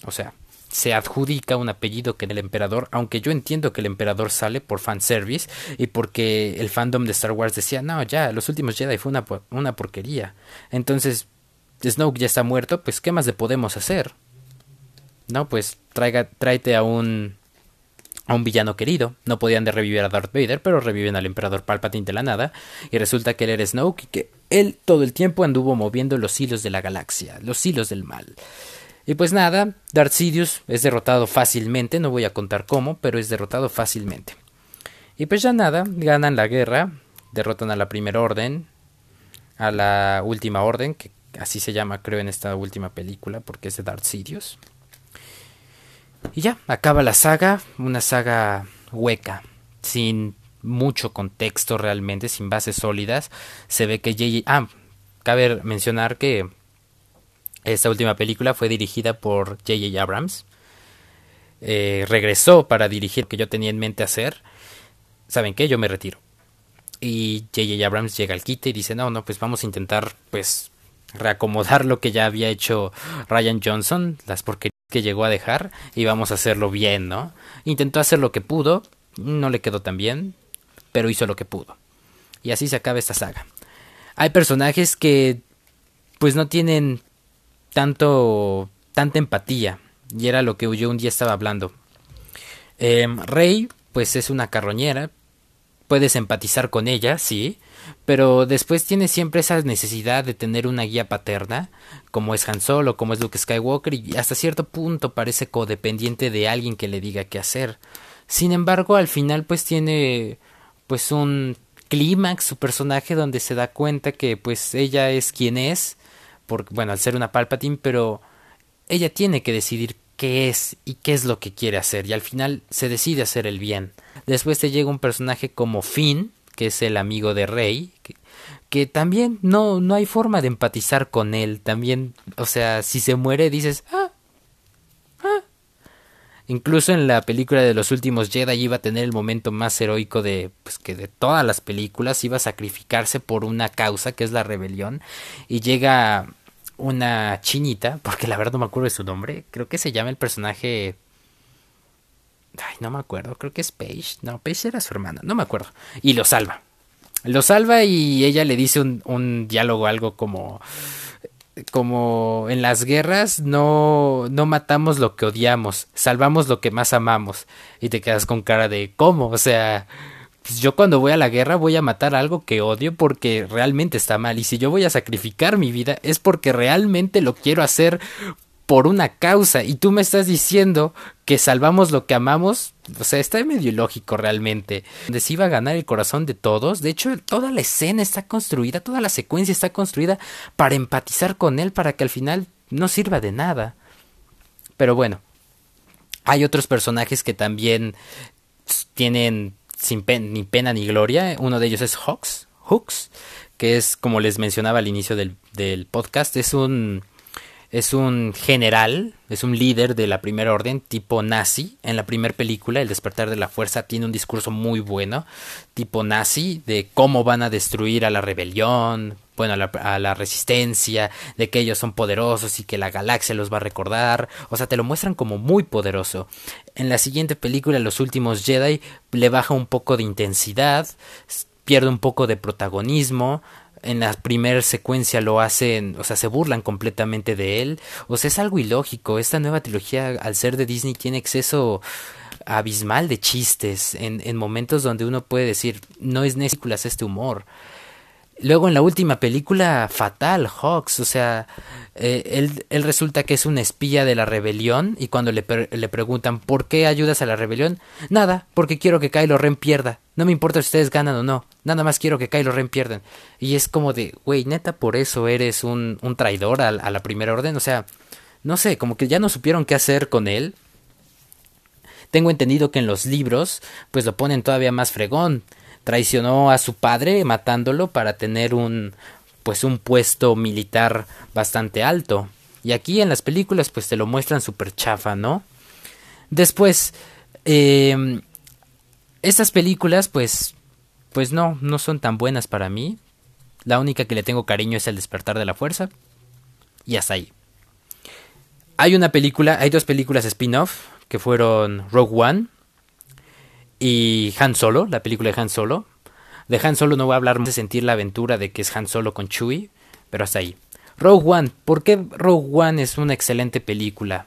O 0.05 0.11
sea, 0.11 0.33
se 0.71 0.93
adjudica 0.93 1.57
un 1.57 1.69
apellido 1.69 2.17
que 2.17 2.25
el 2.25 2.37
emperador, 2.37 2.89
aunque 2.91 3.21
yo 3.21 3.31
entiendo 3.31 3.71
que 3.71 3.81
el 3.81 3.87
emperador 3.87 4.31
sale 4.31 4.59
por 4.59 4.79
fanservice 4.79 5.49
y 5.77 5.87
porque 5.87 6.59
el 6.59 6.69
fandom 6.69 7.05
de 7.05 7.11
Star 7.11 7.31
Wars 7.31 7.55
decía, 7.55 7.81
no, 7.81 8.01
ya, 8.03 8.31
los 8.31 8.49
últimos 8.49 8.77
Jedi 8.77 8.97
fue 8.97 9.11
una, 9.11 9.25
una 9.51 9.75
porquería. 9.75 10.33
Entonces, 10.71 11.27
Snoke 11.83 12.19
ya 12.19 12.25
está 12.25 12.43
muerto, 12.43 12.83
pues 12.83 13.01
¿qué 13.01 13.11
más 13.11 13.25
le 13.25 13.33
podemos 13.33 13.77
hacer? 13.77 14.13
No, 15.27 15.49
pues 15.49 15.77
traiga, 15.93 16.29
tráete 16.37 16.75
a 16.75 16.83
un 16.83 17.37
a 18.27 18.33
un 18.33 18.43
villano 18.43 18.75
querido. 18.75 19.15
No 19.25 19.39
podían 19.39 19.65
de 19.65 19.71
revivir 19.71 20.01
a 20.01 20.09
Darth 20.09 20.33
Vader, 20.33 20.61
pero 20.61 20.79
reviven 20.79 21.15
al 21.15 21.25
emperador 21.25 21.63
Palpatine 21.63 22.05
de 22.05 22.13
la 22.13 22.23
nada. 22.23 22.53
Y 22.91 22.97
resulta 22.97 23.35
que 23.35 23.43
él 23.43 23.51
era 23.51 23.65
Snoke 23.65 24.03
y 24.03 24.07
que 24.07 24.31
él 24.49 24.77
todo 24.83 25.03
el 25.03 25.13
tiempo 25.13 25.43
anduvo 25.43 25.75
moviendo 25.75 26.17
los 26.17 26.39
hilos 26.39 26.63
de 26.63 26.69
la 26.69 26.81
galaxia, 26.81 27.39
los 27.41 27.63
hilos 27.65 27.89
del 27.89 28.03
mal. 28.03 28.35
Y 29.05 29.13
pues 29.13 29.33
nada, 29.33 29.75
Darth 29.93 30.13
Sidious 30.13 30.63
es 30.67 30.81
derrotado 30.81 31.27
fácilmente, 31.27 31.99
no 31.99 32.09
voy 32.09 32.23
a 32.23 32.33
contar 32.33 32.65
cómo, 32.65 32.97
pero 32.97 33.19
es 33.19 33.29
derrotado 33.29 33.69
fácilmente. 33.69 34.33
Y 35.15 35.27
pues 35.27 35.43
ya 35.43 35.53
nada, 35.53 35.83
ganan 35.85 36.35
la 36.35 36.47
guerra, 36.47 36.91
derrotan 37.31 37.69
a 37.69 37.75
la 37.75 37.87
primera 37.87 38.19
orden, 38.19 38.67
a 39.57 39.69
la 39.69 40.23
última 40.25 40.63
orden, 40.63 40.95
que 40.95 41.11
así 41.39 41.59
se 41.59 41.73
llama 41.73 42.01
creo 42.01 42.19
en 42.19 42.27
esta 42.27 42.55
última 42.55 42.89
película, 42.89 43.39
porque 43.39 43.69
es 43.69 43.77
de 43.77 43.83
Darth 43.83 44.03
Sidious. 44.03 44.57
Y 46.33 46.41
ya, 46.41 46.57
acaba 46.67 47.03
la 47.03 47.13
saga, 47.13 47.61
una 47.77 48.01
saga 48.01 48.65
hueca, 48.91 49.43
sin 49.81 50.35
mucho 50.61 51.13
contexto 51.13 51.77
realmente, 51.77 52.29
sin 52.29 52.49
bases 52.49 52.75
sólidas. 52.75 53.31
Se 53.67 53.85
ve 53.85 54.01
que 54.01 54.13
J.J. 54.13 54.43
Ah, 54.45 54.67
cabe 55.23 55.61
mencionar 55.63 56.17
que 56.17 56.49
esta 57.63 57.89
última 57.89 58.15
película 58.15 58.53
fue 58.53 58.69
dirigida 58.69 59.19
por 59.19 59.57
J.J. 59.59 60.01
Abrams. 60.01 60.45
Eh, 61.61 62.05
regresó 62.07 62.67
para 62.67 62.89
dirigir 62.89 63.25
lo 63.25 63.29
que 63.29 63.37
yo 63.37 63.49
tenía 63.49 63.69
en 63.69 63.79
mente 63.79 64.03
hacer. 64.03 64.41
¿Saben 65.27 65.53
qué? 65.53 65.67
Yo 65.67 65.77
me 65.77 65.87
retiro. 65.87 66.19
Y 66.99 67.45
J.J. 67.55 67.85
Abrams 67.85 68.17
llega 68.17 68.33
al 68.33 68.43
quite 68.43 68.69
y 68.69 68.73
dice, 68.73 68.95
no, 68.95 69.09
no, 69.09 69.25
pues 69.25 69.39
vamos 69.39 69.63
a 69.63 69.65
intentar, 69.65 70.15
pues, 70.29 70.71
reacomodar 71.15 71.85
lo 71.85 71.99
que 71.99 72.11
ya 72.11 72.25
había 72.25 72.49
hecho 72.49 72.91
Ryan 73.27 73.61
Johnson, 73.63 74.17
las 74.27 74.43
porquerías 74.43 74.71
que 74.91 75.01
llegó 75.01 75.25
a 75.25 75.29
dejar, 75.29 75.71
y 75.95 76.05
vamos 76.05 76.31
a 76.31 76.35
hacerlo 76.35 76.69
bien, 76.69 77.07
¿no? 77.07 77.33
Intentó 77.63 77.99
hacer 77.99 78.19
lo 78.19 78.31
que 78.31 78.41
pudo, 78.41 78.83
no 79.17 79.49
le 79.49 79.61
quedó 79.61 79.81
tan 79.81 79.97
bien, 79.97 80.35
pero 80.91 81.09
hizo 81.09 81.25
lo 81.25 81.35
que 81.35 81.45
pudo. 81.45 81.77
Y 82.43 82.51
así 82.51 82.67
se 82.67 82.75
acaba 82.75 82.99
esta 82.99 83.13
saga. 83.13 83.45
Hay 84.15 84.29
personajes 84.29 84.95
que, 84.95 85.41
pues, 86.19 86.35
no 86.35 86.47
tienen 86.47 87.01
tanto 87.73 88.69
tanta 88.95 89.19
empatía 89.19 89.77
y 90.17 90.27
era 90.27 90.41
lo 90.41 90.57
que 90.57 90.75
yo 90.75 90.89
un 90.89 90.97
día 90.97 91.09
estaba 91.09 91.33
hablando. 91.33 91.71
Em, 92.79 93.19
Rey, 93.19 93.67
pues 93.91 94.15
es 94.15 94.29
una 94.29 94.49
carroñera, 94.49 95.11
puedes 95.87 96.15
empatizar 96.15 96.69
con 96.69 96.87
ella, 96.87 97.17
sí, 97.17 97.59
pero 98.05 98.45
después 98.45 98.85
tiene 98.85 99.07
siempre 99.07 99.41
esa 99.41 99.61
necesidad 99.61 100.23
de 100.23 100.33
tener 100.33 100.67
una 100.67 100.83
guía 100.83 101.09
paterna, 101.09 101.69
como 102.11 102.33
es 102.33 102.47
Han 102.47 102.61
Solo, 102.61 102.97
como 102.97 103.13
es 103.13 103.19
Luke 103.19 103.37
Skywalker, 103.37 103.93
y 103.93 104.17
hasta 104.17 104.35
cierto 104.35 104.63
punto 104.65 105.13
parece 105.13 105.47
codependiente 105.47 106.29
de 106.29 106.47
alguien 106.47 106.75
que 106.75 106.87
le 106.87 107.01
diga 107.01 107.25
qué 107.25 107.39
hacer. 107.39 107.79
Sin 108.27 108.51
embargo, 108.51 108.95
al 108.95 109.07
final 109.07 109.43
pues 109.43 109.65
tiene 109.65 110.37
pues 110.87 111.11
un 111.11 111.57
clímax 111.87 112.43
su 112.43 112.57
personaje 112.57 113.15
donde 113.15 113.39
se 113.39 113.55
da 113.55 113.71
cuenta 113.71 114.11
que 114.11 114.37
pues 114.37 114.75
ella 114.75 115.11
es 115.11 115.31
quien 115.31 115.57
es 115.57 115.97
por, 116.45 116.65
bueno, 116.71 116.91
al 116.91 116.99
ser 116.99 117.15
una 117.15 117.31
Palpatine, 117.31 117.77
pero 117.81 118.21
ella 118.87 119.09
tiene 119.09 119.43
que 119.43 119.51
decidir 119.51 119.95
qué 120.17 120.49
es 120.49 120.77
y 120.85 120.95
qué 120.95 121.13
es 121.13 121.25
lo 121.25 121.39
que 121.39 121.53
quiere 121.53 121.77
hacer 121.77 122.05
y 122.07 122.13
al 122.13 122.21
final 122.21 122.61
se 122.69 122.89
decide 122.89 123.21
hacer 123.21 123.47
el 123.47 123.59
bien. 123.59 123.93
Después 124.25 124.59
te 124.59 124.71
llega 124.71 124.89
un 124.89 124.99
personaje 124.99 125.51
como 125.51 125.81
Finn, 125.81 126.31
que 126.55 126.67
es 126.67 126.81
el 126.81 126.97
amigo 126.97 127.33
de 127.33 127.45
Rey, 127.45 127.93
que, 128.69 128.85
también 128.87 129.39
no, 129.41 129.79
no 129.79 129.95
hay 129.95 130.05
forma 130.05 130.41
de 130.41 130.47
empatizar 130.47 131.09
con 131.09 131.33
él, 131.33 131.61
también, 131.61 132.13
o 132.35 132.45
sea, 132.45 132.83
si 132.83 132.99
se 132.99 133.15
muere 133.15 133.49
dices, 133.49 133.85
ah, 133.93 134.11
Incluso 136.47 136.93
en 136.93 137.07
la 137.07 137.21
película 137.21 137.61
de 137.61 137.73
los 137.73 137.91
últimos 137.91 138.29
Jedi 138.29 138.53
iba 138.53 138.75
a 138.75 138.81
tener 138.81 139.03
el 139.03 139.13
momento 139.13 139.51
más 139.51 139.79
heroico 139.81 140.21
de 140.21 140.51
pues 140.63 140.77
que 140.77 140.95
de 140.95 141.07
todas 141.07 141.43
las 141.43 141.59
películas. 141.59 142.23
Iba 142.23 142.37
a 142.37 142.39
sacrificarse 142.39 143.19
por 143.19 143.45
una 143.45 143.69
causa 143.69 144.11
que 144.11 144.23
es 144.23 144.31
la 144.31 144.43
rebelión. 144.43 145.01
Y 145.47 145.61
llega 145.61 146.27
una 146.77 147.39
chinita, 147.41 147.99
porque 148.03 148.27
la 148.27 148.37
verdad 148.37 148.53
no 148.53 148.59
me 148.59 148.65
acuerdo 148.65 148.85
de 148.85 148.89
su 148.91 149.03
nombre, 149.03 149.45
creo 149.51 149.67
que 149.67 149.77
se 149.77 149.91
llama 149.91 150.09
el 150.09 150.17
personaje 150.17 150.95
Ay, 152.57 152.75
no 152.79 152.91
me 152.91 152.99
acuerdo, 152.99 153.35
creo 153.35 153.53
que 153.53 153.61
es 153.61 153.71
Paige. 153.71 154.17
No, 154.21 154.39
Paige 154.39 154.69
era 154.69 154.81
su 154.81 154.93
hermana, 154.93 155.21
no 155.23 155.35
me 155.35 155.43
acuerdo. 155.43 155.67
Y 156.01 156.13
lo 156.13 156.25
salva. 156.25 156.61
Lo 157.23 157.41
salva 157.41 157.83
y 157.83 158.23
ella 158.23 158.45
le 158.45 158.55
dice 158.55 158.79
un, 158.79 159.47
diálogo 159.47 159.87
algo 159.87 160.15
como 160.15 160.61
como 161.71 162.47
en 162.49 162.61
las 162.61 162.83
guerras 162.83 163.39
no, 163.39 164.27
no 164.29 164.45
matamos 164.45 164.99
lo 164.99 165.15
que 165.15 165.25
odiamos, 165.25 165.87
salvamos 165.93 166.49
lo 166.49 166.59
que 166.59 166.69
más 166.69 166.93
amamos. 166.93 167.47
Y 167.79 167.89
te 167.89 168.01
quedas 168.01 168.25
con 168.25 168.41
cara 168.41 168.67
de 168.67 168.93
¿cómo? 168.95 169.29
O 169.29 169.37
sea, 169.37 169.87
pues 170.43 170.59
yo 170.59 170.75
cuando 170.75 170.99
voy 170.99 171.11
a 171.13 171.17
la 171.17 171.29
guerra 171.29 171.55
voy 171.55 171.75
a 171.75 171.81
matar 171.81 172.13
algo 172.13 172.45
que 172.45 172.61
odio 172.61 172.93
porque 172.93 173.47
realmente 173.49 173.97
está 173.97 174.19
mal. 174.19 174.37
Y 174.37 174.43
si 174.43 174.59
yo 174.59 174.69
voy 174.69 174.83
a 174.83 174.91
sacrificar 174.91 175.57
mi 175.57 175.71
vida 175.71 175.97
es 176.03 176.19
porque 176.19 176.53
realmente 176.53 177.21
lo 177.21 177.33
quiero 177.33 177.63
hacer 177.63 177.99
por 178.65 178.87
una 178.87 179.09
causa 179.09 179.63
y 179.63 179.75
tú 179.75 179.91
me 179.91 180.01
estás 180.01 180.25
diciendo 180.25 180.93
que 181.25 181.37
salvamos 181.37 181.91
lo 181.91 182.05
que 182.05 182.15
amamos, 182.15 182.73
o 182.99 183.03
sea, 183.03 183.19
está 183.19 183.43
medio 183.43 183.69
ilógico 183.69 184.17
realmente. 184.17 184.83
Donde 185.05 185.19
se 185.19 185.33
iba 185.33 185.45
a 185.45 185.49
ganar 185.49 185.75
el 185.75 185.85
corazón 185.85 186.25
de 186.25 186.33
todos, 186.33 186.81
de 186.81 186.89
hecho, 186.89 187.15
toda 187.17 187.51
la 187.51 187.61
escena 187.61 188.01
está 188.01 188.27
construida, 188.27 188.79
toda 188.79 189.01
la 189.01 189.09
secuencia 189.09 189.51
está 189.51 189.71
construida 189.71 190.17
para 190.55 190.75
empatizar 190.75 191.37
con 191.37 191.59
él, 191.59 191.71
para 191.71 191.93
que 191.93 192.03
al 192.03 192.09
final 192.09 192.47
no 192.69 192.87
sirva 192.87 193.21
de 193.21 193.31
nada. 193.31 193.75
Pero 194.77 194.95
bueno, 194.95 195.21
hay 196.23 196.43
otros 196.43 196.67
personajes 196.67 197.23
que 197.23 197.33
también 197.33 197.95
tienen 198.93 199.55
sin 199.77 200.03
ni 200.07 200.43
pena 200.43 200.73
ni 200.73 200.87
gloria. 200.87 201.35
Uno 201.39 201.59
de 201.59 201.67
ellos 201.67 201.81
es 201.81 201.95
Hawks, 201.95 202.47
Hooks, 202.61 203.11
que 203.57 203.77
es 203.77 203.95
como 203.95 204.19
les 204.19 204.39
mencionaba 204.39 204.79
al 204.79 204.87
inicio 204.87 205.15
del, 205.15 205.35
del 205.53 205.85
podcast, 205.85 206.35
es 206.35 206.53
un 206.53 207.03
es 207.75 207.93
un 207.93 208.33
general, 208.33 209.15
es 209.27 209.43
un 209.43 209.59
líder 209.59 209.95
de 209.95 210.07
la 210.07 210.21
primera 210.21 210.53
orden 210.53 210.79
tipo 210.79 211.21
nazi. 211.23 211.77
En 211.83 211.97
la 211.97 212.05
primera 212.05 212.33
película, 212.33 212.79
El 212.79 212.87
despertar 212.87 213.29
de 213.29 213.35
la 213.35 213.49
fuerza, 213.49 213.83
tiene 213.83 214.05
un 214.05 214.13
discurso 214.13 214.49
muy 214.49 214.79
bueno, 214.79 215.25
tipo 215.73 216.01
nazi, 216.05 216.63
de 216.65 216.87
cómo 216.93 217.25
van 217.25 217.43
a 217.43 217.49
destruir 217.49 218.05
a 218.05 218.09
la 218.09 218.21
rebelión, 218.21 219.17
bueno, 219.35 219.55
a 219.73 219.99
la, 219.99 220.13
resistencia, 220.13 221.11
de 221.35 221.49
que 221.49 221.59
ellos 221.59 221.77
son 221.77 221.91
poderosos 221.91 222.61
y 222.61 222.63
que 222.63 222.77
la 222.77 222.91
galaxia 222.91 223.35
los 223.35 223.51
va 223.51 223.57
a 223.57 223.59
recordar. 223.59 224.29
O 224.49 224.55
sea, 224.55 224.67
te 224.67 224.77
lo 224.77 224.85
muestran 224.85 225.13
como 225.13 225.37
muy 225.37 225.63
poderoso. 225.63 226.29
En 226.75 226.87
la 226.87 226.97
siguiente 226.97 227.35
película, 227.35 227.79
Los 227.79 227.99
últimos 227.99 228.45
Jedi, 228.45 228.79
le 229.11 229.27
baja 229.27 229.53
un 229.53 229.65
poco 229.65 229.97
de 229.97 230.03
intensidad, 230.03 230.87
pierde 231.65 231.89
un 231.89 231.99
poco 231.99 232.25
de 232.25 232.37
protagonismo, 232.37 233.43
en 233.85 233.99
la 233.99 234.13
primera 234.13 234.61
secuencia 234.61 235.21
lo 235.21 235.39
hacen, 235.39 235.95
o 235.99 236.03
sea, 236.03 236.15
se 236.15 236.27
burlan 236.27 236.61
completamente 236.61 237.35
de 237.35 237.61
él. 237.61 237.79
O 238.07 238.17
sea, 238.17 238.27
es 238.27 238.39
algo 238.39 238.59
ilógico. 238.59 239.19
Esta 239.19 239.39
nueva 239.39 239.61
trilogía, 239.61 240.09
al 240.21 240.35
ser 240.35 240.57
de 240.57 240.65
Disney, 240.65 240.93
tiene 240.93 241.17
exceso 241.17 241.81
abismal 242.45 243.07
de 243.07 243.19
chistes 243.19 243.95
en, 243.95 244.21
en 244.23 244.35
momentos 244.37 244.83
donde 244.83 245.05
uno 245.05 245.23
puede 245.23 245.45
decir, 245.45 245.81
no 245.99 246.23
es 246.23 246.35
necesario 246.35 246.75
este 246.75 247.05
humor. 247.05 247.45
Luego 248.39 248.67
en 248.67 248.73
la 248.73 248.81
última 248.81 249.21
película, 249.21 249.87
fatal, 249.89 250.47
Hawks, 250.47 250.99
o 250.99 251.05
sea, 251.05 251.47
eh, 251.95 252.23
él, 252.25 252.65
él, 252.69 252.83
resulta 252.83 253.23
que 253.23 253.33
es 253.33 253.45
un 253.45 253.57
espía 253.57 254.03
de 254.03 254.13
la 254.13 254.25
rebelión 254.25 254.97
y 254.99 255.07
cuando 255.07 255.31
le, 255.31 255.45
le, 255.71 255.89
preguntan 255.89 256.39
¿por 256.39 256.67
qué 256.67 256.85
ayudas 256.85 257.21
a 257.21 257.25
la 257.25 257.37
rebelión? 257.37 257.79
Nada, 258.09 258.47
porque 258.53 258.77
quiero 258.77 258.99
que 258.99 259.09
Kylo 259.09 259.37
Ren 259.37 259.55
pierda. 259.55 260.01
No 260.17 260.25
me 260.25 260.33
importa 260.33 260.61
si 260.61 260.67
ustedes 260.67 260.89
ganan 260.89 261.15
o 261.15 261.23
no, 261.23 261.45
nada 261.65 261.83
más 261.83 261.99
quiero 261.99 262.17
que 262.17 262.29
Kylo 262.29 262.53
Ren 262.53 262.69
pierdan. 262.69 263.01
Y 263.39 263.55
es 263.55 263.67
como 263.67 263.91
de, 263.91 264.15
güey, 264.23 264.45
neta, 264.45 264.77
por 264.77 264.95
eso 264.95 265.27
eres 265.27 265.65
un, 265.65 265.99
un 266.01 266.15
traidor 266.15 266.61
a, 266.61 266.69
a 266.69 266.89
la 266.89 267.03
primera 267.03 267.33
orden. 267.33 267.57
O 267.57 267.59
sea, 267.59 267.85
no 268.43 268.55
sé, 268.55 268.77
como 268.77 268.95
que 268.95 269.09
ya 269.09 269.19
no 269.19 269.27
supieron 269.27 269.65
qué 269.65 269.75
hacer 269.75 270.07
con 270.07 270.29
él. 270.29 270.55
Tengo 272.11 272.31
entendido 272.31 272.71
que 272.71 272.79
en 272.79 272.87
los 272.87 273.05
libros, 273.05 273.61
pues 273.91 274.05
lo 274.05 274.15
ponen 274.15 274.43
todavía 274.43 274.71
más 274.71 274.93
fregón 274.93 275.43
traicionó 275.85 276.51
a 276.51 276.57
su 276.57 276.73
padre 276.73 277.23
matándolo 277.23 277.87
para 277.87 278.17
tener 278.17 278.53
un 278.53 278.93
pues 279.43 279.63
un 279.63 279.77
puesto 279.77 280.35
militar 280.35 281.05
bastante 281.35 281.83
alto. 281.83 282.27
Y 282.63 282.71
aquí 282.71 282.99
en 282.99 283.09
las 283.09 283.21
películas 283.21 283.69
pues 283.69 283.87
te 283.87 283.95
lo 283.95 284.07
muestran 284.07 284.41
súper 284.41 284.73
chafa, 284.73 285.15
¿no? 285.15 285.43
Después, 286.31 286.95
em, 287.45 288.21
estas 289.21 289.51
películas, 289.51 290.07
pues, 290.07 290.55
pues 291.15 291.31
no, 291.31 291.57
no 291.61 291.79
son 291.79 292.01
tan 292.01 292.17
buenas 292.17 292.45
para 292.45 292.67
mí. 292.67 292.97
La 293.63 293.79
única 293.79 294.03
que 294.03 294.15
le 294.15 294.23
tengo 294.23 294.45
cariño 294.45 294.75
es 294.75 294.85
El 294.87 294.97
despertar 294.97 295.39
de 295.39 295.45
la 295.45 295.53
fuerza. 295.53 295.87
Y 296.85 296.97
hasta 296.97 297.13
ahí. 297.13 297.31
Hay 298.75 298.95
una 298.95 299.13
película, 299.13 299.57
hay 299.61 299.69
dos 299.69 299.85
películas 299.85 300.25
spin-off 300.25 300.87
que 301.07 301.17
fueron 301.17 301.89
Rogue 301.89 302.21
One 302.21 302.47
y 303.79 304.33
Han 304.39 304.55
Solo, 304.55 304.87
la 304.87 305.03
película 305.03 305.31
de 305.31 305.41
Han 305.41 305.47
Solo. 305.47 305.85
De 306.49 306.59
Han 306.61 306.75
Solo 306.75 306.97
no 306.97 307.05
voy 307.05 307.13
a 307.13 307.15
hablar 307.15 307.39
más 307.39 307.45
de 307.45 307.53
sentir 307.53 307.85
la 307.85 307.93
aventura 307.93 308.37
de 308.37 308.51
que 308.51 308.61
es 308.61 308.75
Han 308.75 308.85
Solo 308.85 309.13
con 309.13 309.29
Chewie, 309.29 309.69
pero 310.09 310.25
hasta 310.25 310.39
ahí. 310.39 310.57
Rogue 310.97 311.23
One, 311.25 311.51
¿por 311.63 311.83
qué 311.83 311.97
Rogue 312.11 312.49
One 312.51 312.81
es 312.81 312.97
una 312.97 313.13
excelente 313.13 313.61
película? 313.61 314.25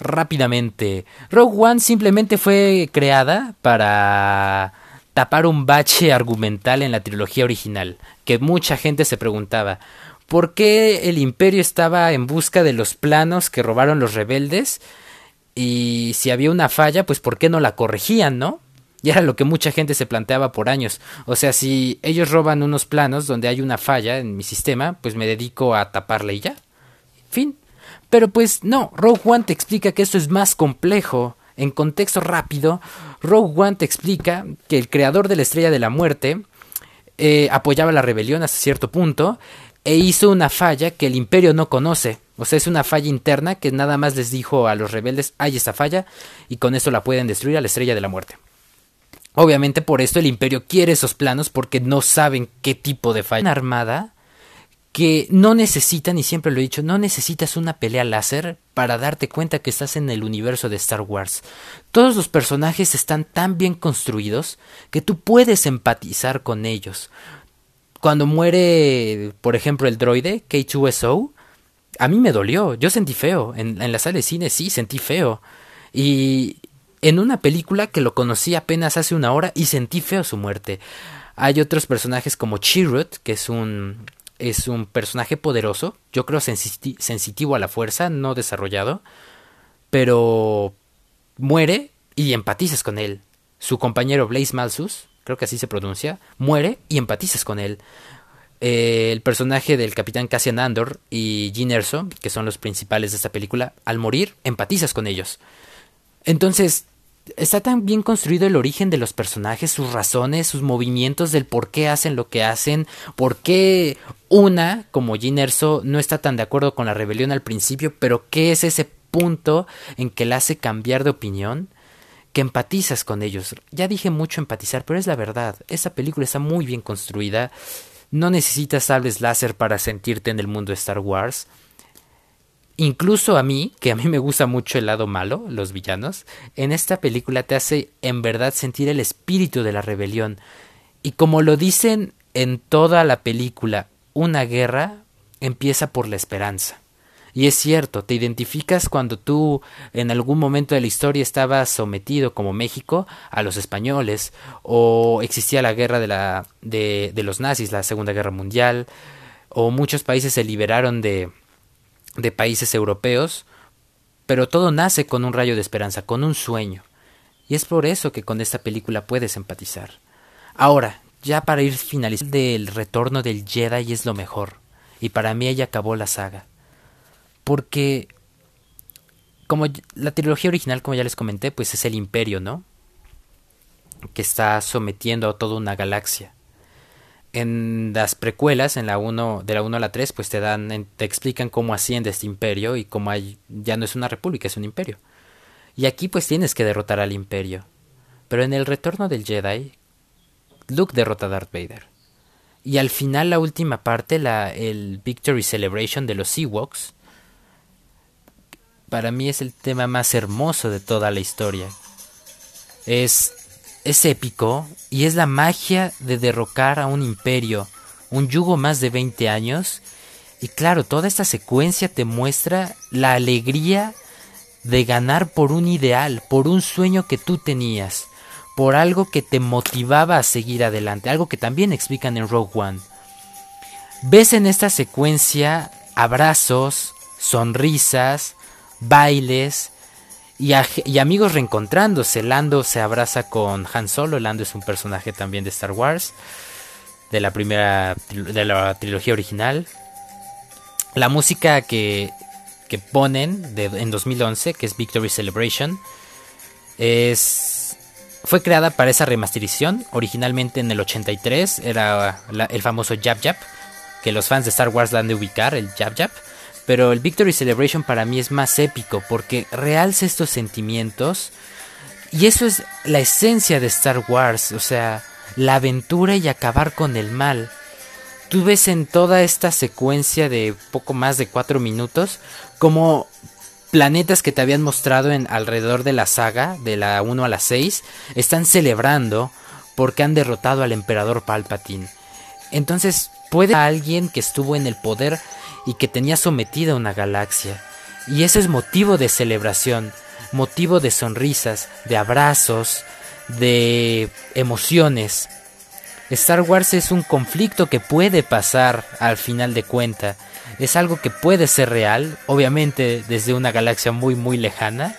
Rápidamente, 0.00 1.04
Rogue 1.30 1.56
One 1.56 1.78
simplemente 1.78 2.38
fue 2.38 2.90
creada 2.92 3.54
para 3.62 4.74
tapar 5.18 5.46
un 5.46 5.66
bache 5.66 6.12
argumental 6.12 6.80
en 6.80 6.92
la 6.92 7.00
trilogía 7.00 7.42
original, 7.42 7.98
que 8.24 8.38
mucha 8.38 8.76
gente 8.76 9.04
se 9.04 9.16
preguntaba, 9.16 9.80
¿por 10.28 10.54
qué 10.54 11.08
el 11.08 11.18
imperio 11.18 11.60
estaba 11.60 12.12
en 12.12 12.28
busca 12.28 12.62
de 12.62 12.72
los 12.72 12.94
planos 12.94 13.50
que 13.50 13.64
robaron 13.64 13.98
los 13.98 14.14
rebeldes? 14.14 14.80
Y 15.56 16.12
si 16.14 16.30
había 16.30 16.52
una 16.52 16.68
falla, 16.68 17.04
pues 17.04 17.18
¿por 17.18 17.36
qué 17.36 17.48
no 17.48 17.58
la 17.58 17.74
corregían, 17.74 18.38
no? 18.38 18.60
Y 19.02 19.10
era 19.10 19.20
lo 19.20 19.34
que 19.34 19.42
mucha 19.42 19.72
gente 19.72 19.94
se 19.94 20.06
planteaba 20.06 20.52
por 20.52 20.68
años. 20.68 21.00
O 21.26 21.34
sea, 21.34 21.52
si 21.52 21.98
ellos 22.02 22.30
roban 22.30 22.62
unos 22.62 22.86
planos 22.86 23.26
donde 23.26 23.48
hay 23.48 23.60
una 23.60 23.76
falla 23.76 24.18
en 24.18 24.36
mi 24.36 24.44
sistema, 24.44 24.98
pues 25.00 25.16
me 25.16 25.26
dedico 25.26 25.74
a 25.74 25.90
taparla 25.90 26.32
y 26.32 26.38
ya. 26.38 26.54
Fin. 27.28 27.56
Pero 28.08 28.28
pues 28.28 28.62
no, 28.62 28.92
Rogue 28.94 29.22
One 29.24 29.42
te 29.42 29.52
explica 29.52 29.90
que 29.90 30.02
esto 30.02 30.16
es 30.16 30.28
más 30.28 30.54
complejo. 30.54 31.36
En 31.56 31.72
contexto 31.72 32.20
rápido, 32.20 32.80
Rogue 33.20 33.60
One 33.60 33.76
te 33.76 33.84
explica 33.84 34.46
que 34.68 34.78
el 34.78 34.88
creador 34.88 35.28
de 35.28 35.36
la 35.36 35.42
Estrella 35.42 35.70
de 35.70 35.78
la 35.78 35.90
Muerte 35.90 36.42
eh, 37.16 37.48
apoyaba 37.50 37.92
la 37.92 38.02
rebelión 38.02 38.42
hasta 38.42 38.58
cierto 38.58 38.90
punto 38.90 39.38
e 39.84 39.96
hizo 39.96 40.30
una 40.30 40.48
falla 40.48 40.90
que 40.90 41.06
el 41.06 41.16
imperio 41.16 41.54
no 41.54 41.68
conoce. 41.68 42.18
O 42.36 42.44
sea, 42.44 42.56
es 42.56 42.66
una 42.66 42.84
falla 42.84 43.08
interna 43.08 43.56
que 43.56 43.72
nada 43.72 43.96
más 43.98 44.14
les 44.14 44.30
dijo 44.30 44.68
a 44.68 44.74
los 44.74 44.92
rebeldes, 44.92 45.34
hay 45.38 45.56
esta 45.56 45.72
falla 45.72 46.06
y 46.48 46.58
con 46.58 46.74
eso 46.74 46.90
la 46.90 47.02
pueden 47.02 47.26
destruir 47.26 47.56
a 47.56 47.60
la 47.60 47.66
Estrella 47.66 47.94
de 47.94 48.00
la 48.00 48.08
Muerte. 48.08 48.36
Obviamente 49.34 49.82
por 49.82 50.00
esto 50.00 50.18
el 50.18 50.26
imperio 50.26 50.64
quiere 50.66 50.92
esos 50.92 51.14
planos 51.14 51.50
porque 51.50 51.80
no 51.80 52.02
saben 52.02 52.48
qué 52.62 52.74
tipo 52.74 53.12
de 53.12 53.22
falla. 53.22 53.50
armada 53.50 54.14
que 54.98 55.28
no 55.30 55.54
necesitan, 55.54 56.18
y 56.18 56.24
siempre 56.24 56.50
lo 56.50 56.58
he 56.58 56.62
dicho, 56.62 56.82
no 56.82 56.98
necesitas 56.98 57.56
una 57.56 57.74
pelea 57.74 58.02
láser 58.02 58.58
para 58.74 58.98
darte 58.98 59.28
cuenta 59.28 59.60
que 59.60 59.70
estás 59.70 59.94
en 59.94 60.10
el 60.10 60.24
universo 60.24 60.68
de 60.68 60.74
Star 60.74 61.02
Wars. 61.02 61.44
Todos 61.92 62.16
los 62.16 62.26
personajes 62.26 62.96
están 62.96 63.22
tan 63.22 63.58
bien 63.58 63.74
construidos 63.74 64.58
que 64.90 65.00
tú 65.00 65.20
puedes 65.20 65.66
empatizar 65.66 66.42
con 66.42 66.66
ellos. 66.66 67.10
Cuando 68.00 68.26
muere, 68.26 69.34
por 69.40 69.54
ejemplo, 69.54 69.86
el 69.86 69.98
droide 69.98 70.42
K2SO, 70.50 71.30
a 72.00 72.08
mí 72.08 72.18
me 72.18 72.32
dolió, 72.32 72.74
yo 72.74 72.90
sentí 72.90 73.14
feo. 73.14 73.54
En, 73.54 73.80
en 73.80 73.92
la 73.92 74.00
sala 74.00 74.14
de 74.14 74.22
cine 74.22 74.50
sí, 74.50 74.68
sentí 74.68 74.98
feo. 74.98 75.40
Y, 75.92 76.56
en 77.02 77.20
una 77.20 77.40
película 77.40 77.86
que 77.86 78.00
lo 78.00 78.14
conocí 78.14 78.56
apenas 78.56 78.96
hace 78.96 79.14
una 79.14 79.30
hora 79.30 79.52
y 79.54 79.66
sentí 79.66 80.00
feo 80.00 80.24
su 80.24 80.36
muerte. 80.36 80.80
Hay 81.36 81.60
otros 81.60 81.86
personajes 81.86 82.36
como 82.36 82.58
Chirrut, 82.58 83.18
que 83.22 83.30
es 83.30 83.48
un, 83.48 84.06
es 84.38 84.68
un 84.68 84.86
personaje 84.86 85.36
poderoso, 85.36 85.96
yo 86.12 86.26
creo 86.26 86.40
sensitivo 86.40 87.54
a 87.54 87.58
la 87.58 87.68
fuerza, 87.68 88.10
no 88.10 88.34
desarrollado, 88.34 89.02
pero 89.90 90.74
muere 91.36 91.90
y 92.14 92.32
empatizas 92.32 92.82
con 92.82 92.98
él. 92.98 93.20
Su 93.58 93.78
compañero 93.78 94.28
Blaze 94.28 94.54
Malsus, 94.54 95.08
creo 95.24 95.36
que 95.36 95.44
así 95.44 95.58
se 95.58 95.66
pronuncia, 95.66 96.20
muere 96.38 96.78
y 96.88 96.98
empatizas 96.98 97.44
con 97.44 97.58
él. 97.58 97.78
Eh, 98.60 99.10
el 99.12 99.20
personaje 99.20 99.76
del 99.76 99.94
capitán 99.94 100.26
Cassian 100.26 100.58
Andor 100.58 100.98
y 101.10 101.52
Gene 101.54 101.74
Erso, 101.74 102.08
que 102.20 102.30
son 102.30 102.44
los 102.44 102.58
principales 102.58 103.12
de 103.12 103.16
esta 103.16 103.30
película, 103.30 103.74
al 103.84 103.98
morir 103.98 104.34
empatizas 104.44 104.94
con 104.94 105.06
ellos. 105.06 105.38
Entonces, 106.24 106.86
está 107.36 107.60
tan 107.60 107.86
bien 107.86 108.02
construido 108.02 108.46
el 108.46 108.56
origen 108.56 108.90
de 108.90 108.98
los 108.98 109.12
personajes, 109.12 109.70
sus 109.70 109.92
razones, 109.92 110.46
sus 110.46 110.62
movimientos, 110.62 111.32
del 111.32 111.46
por 111.46 111.70
qué 111.70 111.88
hacen 111.88 112.16
lo 112.16 112.28
que 112.28 112.44
hacen, 112.44 112.86
por 113.16 113.36
qué 113.36 113.96
una, 114.28 114.86
como 114.90 115.16
Jean 115.16 115.38
Erso, 115.38 115.82
no 115.84 115.98
está 115.98 116.18
tan 116.18 116.36
de 116.36 116.42
acuerdo 116.42 116.74
con 116.74 116.86
la 116.86 116.94
rebelión 116.94 117.32
al 117.32 117.42
principio, 117.42 117.94
pero 117.98 118.26
qué 118.30 118.52
es 118.52 118.64
ese 118.64 118.88
punto 119.10 119.66
en 119.96 120.10
que 120.10 120.26
la 120.26 120.36
hace 120.36 120.56
cambiar 120.56 121.04
de 121.04 121.10
opinión, 121.10 121.68
que 122.32 122.40
empatizas 122.40 123.04
con 123.04 123.22
ellos. 123.22 123.54
Ya 123.70 123.88
dije 123.88 124.10
mucho 124.10 124.40
empatizar, 124.40 124.84
pero 124.84 124.98
es 124.98 125.06
la 125.06 125.16
verdad, 125.16 125.56
esa 125.68 125.94
película 125.94 126.24
está 126.24 126.38
muy 126.38 126.66
bien 126.66 126.80
construida, 126.80 127.50
no 128.10 128.30
necesitas 128.30 128.84
sables 128.84 129.20
láser 129.20 129.54
para 129.54 129.78
sentirte 129.78 130.30
en 130.30 130.40
el 130.40 130.46
mundo 130.46 130.70
de 130.70 130.74
Star 130.74 130.98
Wars, 130.98 131.46
incluso 132.78 133.36
a 133.36 133.42
mí, 133.42 133.72
que 133.80 133.90
a 133.90 133.96
mí 133.96 134.04
me 134.04 134.18
gusta 134.18 134.46
mucho 134.46 134.78
el 134.78 134.86
lado 134.86 135.06
malo, 135.06 135.44
los 135.48 135.72
villanos, 135.72 136.24
en 136.56 136.72
esta 136.72 137.00
película 137.00 137.42
te 137.42 137.56
hace 137.56 137.90
en 138.00 138.22
verdad 138.22 138.54
sentir 138.54 138.88
el 138.88 139.00
espíritu 139.00 139.62
de 139.62 139.72
la 139.72 139.82
rebelión. 139.82 140.38
Y 141.02 141.12
como 141.12 141.42
lo 141.42 141.56
dicen 141.56 142.14
en 142.34 142.60
toda 142.60 143.04
la 143.04 143.20
película, 143.20 143.88
una 144.14 144.44
guerra 144.44 145.02
empieza 145.40 145.92
por 145.92 146.08
la 146.08 146.16
esperanza. 146.16 146.80
Y 147.34 147.46
es 147.48 147.56
cierto, 147.56 148.04
te 148.04 148.14
identificas 148.14 148.88
cuando 148.88 149.18
tú 149.18 149.60
en 149.92 150.10
algún 150.10 150.38
momento 150.38 150.74
de 150.74 150.80
la 150.80 150.86
historia 150.86 151.22
estabas 151.22 151.68
sometido 151.68 152.32
como 152.32 152.52
México 152.52 153.06
a 153.30 153.42
los 153.42 153.56
españoles 153.56 154.32
o 154.62 155.20
existía 155.22 155.62
la 155.62 155.74
guerra 155.74 155.98
de, 155.98 157.12
de 157.12 157.22
los 157.22 157.40
nazis, 157.40 157.72
la 157.72 157.82
Segunda 157.82 158.12
Guerra 158.12 158.30
Mundial, 158.30 158.86
o 159.48 159.70
muchos 159.70 160.04
países 160.04 160.32
se 160.32 160.44
liberaron 160.44 161.00
de, 161.00 161.30
de 162.18 162.32
países 162.32 162.74
europeos, 162.74 163.46
pero 164.26 164.48
todo 164.48 164.70
nace 164.70 165.06
con 165.06 165.24
un 165.24 165.32
rayo 165.32 165.54
de 165.54 165.60
esperanza, 165.60 166.02
con 166.02 166.24
un 166.24 166.34
sueño. 166.34 166.82
Y 167.48 167.54
es 167.54 167.64
por 167.64 167.86
eso 167.86 168.12
que 168.12 168.22
con 168.22 168.40
esta 168.40 168.58
película 168.58 169.06
puedes 169.06 169.36
empatizar. 169.36 170.00
Ahora, 170.54 171.00
ya 171.22 171.40
para 171.42 171.62
ir 171.62 171.74
finalizando, 171.74 172.36
el 172.36 172.66
retorno 172.66 173.22
del 173.22 173.48
Jedi 173.48 173.92
es 173.92 174.04
lo 174.04 174.12
mejor. 174.12 174.56
Y 175.00 175.10
para 175.10 175.32
mí 175.32 175.46
ella 175.48 175.64
acabó 175.64 175.96
la 175.96 176.06
saga. 176.06 176.46
Porque, 177.44 178.08
como 179.46 179.66
la 179.94 180.10
trilogía 180.10 180.50
original, 180.50 180.82
como 180.82 180.96
ya 180.96 181.04
les 181.04 181.16
comenté, 181.16 181.50
pues 181.50 181.72
es 181.72 181.84
el 181.84 181.94
imperio, 181.94 182.40
¿no? 182.40 182.64
Que 184.12 184.22
está 184.22 184.60
sometiendo 184.60 185.30
a 185.30 185.38
toda 185.38 185.56
una 185.56 185.74
galaxia 185.74 186.34
en 187.32 187.92
las 187.94 188.14
precuelas, 188.14 188.76
en 188.76 188.86
la 188.86 188.98
1, 188.98 189.42
de 189.44 189.54
la 189.54 189.62
1 189.62 189.76
a 189.76 189.80
la 189.80 189.92
3, 189.92 190.12
pues 190.12 190.28
te 190.28 190.40
dan, 190.40 190.86
te 190.96 191.04
explican 191.04 191.50
cómo 191.50 191.74
asciende 191.74 192.10
este 192.10 192.26
imperio 192.26 192.76
y 192.76 192.84
cómo 192.84 193.10
hay, 193.10 193.38
ya 193.48 193.76
no 193.76 193.84
es 193.84 193.94
una 193.96 194.08
república, 194.08 194.48
es 194.48 194.56
un 194.56 194.64
imperio. 194.64 194.98
Y 195.76 195.86
aquí 195.86 196.08
pues 196.08 196.26
tienes 196.26 196.54
que 196.54 196.64
derrotar 196.64 197.00
al 197.00 197.12
imperio. 197.12 197.64
Pero 198.28 198.42
en 198.42 198.52
el 198.52 198.66
retorno 198.66 199.08
del 199.08 199.24
Jedi, 199.24 199.72
Luke 200.68 200.92
derrota 200.94 201.26
a 201.26 201.28
Darth 201.28 201.52
Vader. 201.52 201.86
Y 202.64 202.78
al 202.78 202.90
final 202.90 203.30
la 203.30 203.38
última 203.38 203.82
parte, 203.82 204.18
la, 204.18 204.52
el 204.52 205.00
Victory 205.04 205.42
Celebration 205.42 206.06
de 206.06 206.14
los 206.14 206.36
Ewoks, 206.36 206.94
para 208.88 209.10
mí 209.12 209.28
es 209.28 209.40
el 209.40 209.52
tema 209.52 209.86
más 209.86 210.14
hermoso 210.14 210.70
de 210.70 210.80
toda 210.80 211.10
la 211.10 211.20
historia. 211.20 211.68
Es 212.86 213.37
es 213.84 214.04
épico 214.04 214.66
y 214.90 215.04
es 215.04 215.14
la 215.14 215.26
magia 215.26 215.92
de 216.00 216.18
derrocar 216.18 216.78
a 216.78 216.86
un 216.86 217.02
imperio, 217.02 217.68
un 218.10 218.28
yugo 218.28 218.56
más 218.56 218.80
de 218.80 218.90
20 218.90 219.28
años. 219.28 219.82
Y 220.40 220.48
claro, 220.48 220.84
toda 220.84 221.08
esta 221.08 221.24
secuencia 221.24 221.88
te 221.88 222.04
muestra 222.04 222.74
la 222.90 223.14
alegría 223.14 223.94
de 224.62 224.84
ganar 224.84 225.28
por 225.28 225.52
un 225.52 225.66
ideal, 225.66 226.22
por 226.28 226.48
un 226.48 226.62
sueño 226.62 227.06
que 227.06 227.18
tú 227.18 227.38
tenías, 227.38 228.06
por 228.56 228.76
algo 228.76 229.10
que 229.10 229.22
te 229.22 229.40
motivaba 229.40 230.18
a 230.18 230.22
seguir 230.22 230.64
adelante, 230.64 231.10
algo 231.10 231.28
que 231.28 231.36
también 231.36 231.72
explican 231.72 232.16
en 232.16 232.28
Rogue 232.28 232.50
One. 232.54 232.80
Ves 234.02 234.32
en 234.32 234.46
esta 234.46 234.70
secuencia 234.70 235.70
abrazos, 235.94 236.94
sonrisas, 237.18 238.34
bailes, 238.80 239.72
y, 240.38 240.98
amigos 240.98 241.32
reencontrándose. 241.32 242.22
Lando 242.22 242.62
se 242.62 242.80
abraza 242.80 243.28
con 243.28 243.66
Han 243.72 243.88
Solo. 243.88 244.20
Lando 244.20 244.44
es 244.44 244.54
un 244.54 244.62
personaje 244.62 245.12
también 245.12 245.44
de 245.44 245.50
Star 245.50 245.72
Wars. 245.72 246.14
De 247.10 247.20
la 247.20 247.32
primera. 247.32 247.96
de 248.10 248.44
la 248.44 248.74
trilogía 248.74 249.12
original. 249.12 249.66
La 250.94 251.08
música 251.08 251.62
que, 251.62 252.10
que 252.68 252.78
ponen 252.78 253.54
en 253.56 253.90
2011, 253.90 254.54
que 254.54 254.66
es 254.66 254.76
Victory 254.76 255.08
Celebration, 255.08 255.78
es, 256.78 257.76
fue 258.24 258.42
creada 258.42 258.70
para 258.70 258.90
esa 258.90 259.04
remasterización. 259.04 259.84
Originalmente 259.92 260.60
en 260.60 260.70
el 260.70 260.80
83 260.80 261.60
era 261.60 262.20
el 262.48 262.62
famoso 262.62 262.94
Jab 263.00 263.20
Jab, 263.20 263.36
que 264.02 264.12
los 264.12 264.28
fans 264.28 264.44
de 264.44 264.50
Star 264.50 264.68
Wars 264.68 264.90
dan 264.90 265.08
de 265.08 265.14
ubicar, 265.14 265.54
el 265.54 265.70
Jab 265.70 265.96
Jab. 265.96 266.10
Pero 266.68 266.92
el 266.92 267.00
Victory 267.00 267.32
Celebration 267.32 267.82
para 267.82 268.04
mí 268.04 268.20
es 268.20 268.30
más 268.30 268.58
épico 268.58 269.02
porque 269.08 269.46
realza 269.50 270.04
estos 270.04 270.28
sentimientos 270.28 271.30
y 272.12 272.26
eso 272.26 272.44
es 272.44 272.62
la 272.84 272.98
esencia 272.98 273.58
de 273.58 273.68
Star 273.68 274.04
Wars, 274.06 274.52
o 274.52 274.60
sea, 274.60 275.02
la 275.34 275.54
aventura 275.54 276.16
y 276.16 276.28
acabar 276.28 276.74
con 276.74 276.98
el 276.98 277.10
mal. 277.10 277.50
Tú 278.28 278.44
ves 278.44 278.68
en 278.68 278.84
toda 278.84 279.22
esta 279.22 279.50
secuencia 279.50 280.28
de 280.28 280.54
poco 280.70 280.92
más 280.92 281.16
de 281.16 281.26
cuatro 281.28 281.58
minutos 281.58 282.18
como 282.58 283.06
planetas 283.70 284.22
que 284.22 284.32
te 284.32 284.42
habían 284.42 284.60
mostrado 284.60 285.10
en 285.10 285.26
alrededor 285.30 285.84
de 285.84 285.94
la 285.94 286.04
saga, 286.04 286.58
de 286.64 286.76
la 286.76 287.00
1 287.00 287.24
a 287.24 287.28
la 287.28 287.38
6, 287.38 287.82
están 288.14 288.44
celebrando 288.44 289.30
porque 289.74 290.02
han 290.02 290.12
derrotado 290.12 290.62
al 290.62 290.72
emperador 290.72 291.22
Palpatine. 291.22 291.88
Entonces, 292.50 293.10
puede 293.30 293.54
alguien 293.54 294.08
que 294.08 294.20
estuvo 294.20 294.56
en 294.56 294.66
el 294.66 294.74
poder 294.74 295.18
y 295.66 295.74
que 295.74 295.88
tenía 295.88 296.16
sometida 296.16 296.74
una 296.74 296.92
galaxia. 296.92 297.62
Y 298.06 298.22
ese 298.22 298.38
es 298.38 298.48
motivo 298.48 298.96
de 298.96 299.08
celebración, 299.08 299.92
motivo 300.32 300.80
de 300.80 300.90
sonrisas, 300.90 301.68
de 301.84 301.96
abrazos, 301.96 302.84
de 303.28 304.08
emociones. 304.34 305.28
Star 306.10 306.40
Wars 306.40 306.72
es 306.72 306.90
un 306.90 307.02
conflicto 307.02 307.66
que 307.66 307.80
puede 307.80 308.22
pasar 308.22 308.84
al 308.98 309.18
final 309.18 309.52
de 309.52 309.62
cuenta. 309.62 310.16
Es 310.58 310.74
algo 310.76 311.00
que 311.00 311.10
puede 311.10 311.46
ser 311.46 311.68
real, 311.68 312.18
obviamente 312.26 313.04
desde 313.08 313.34
una 313.34 313.52
galaxia 313.52 313.92
muy 313.92 314.14
muy 314.14 314.38
lejana, 314.38 314.96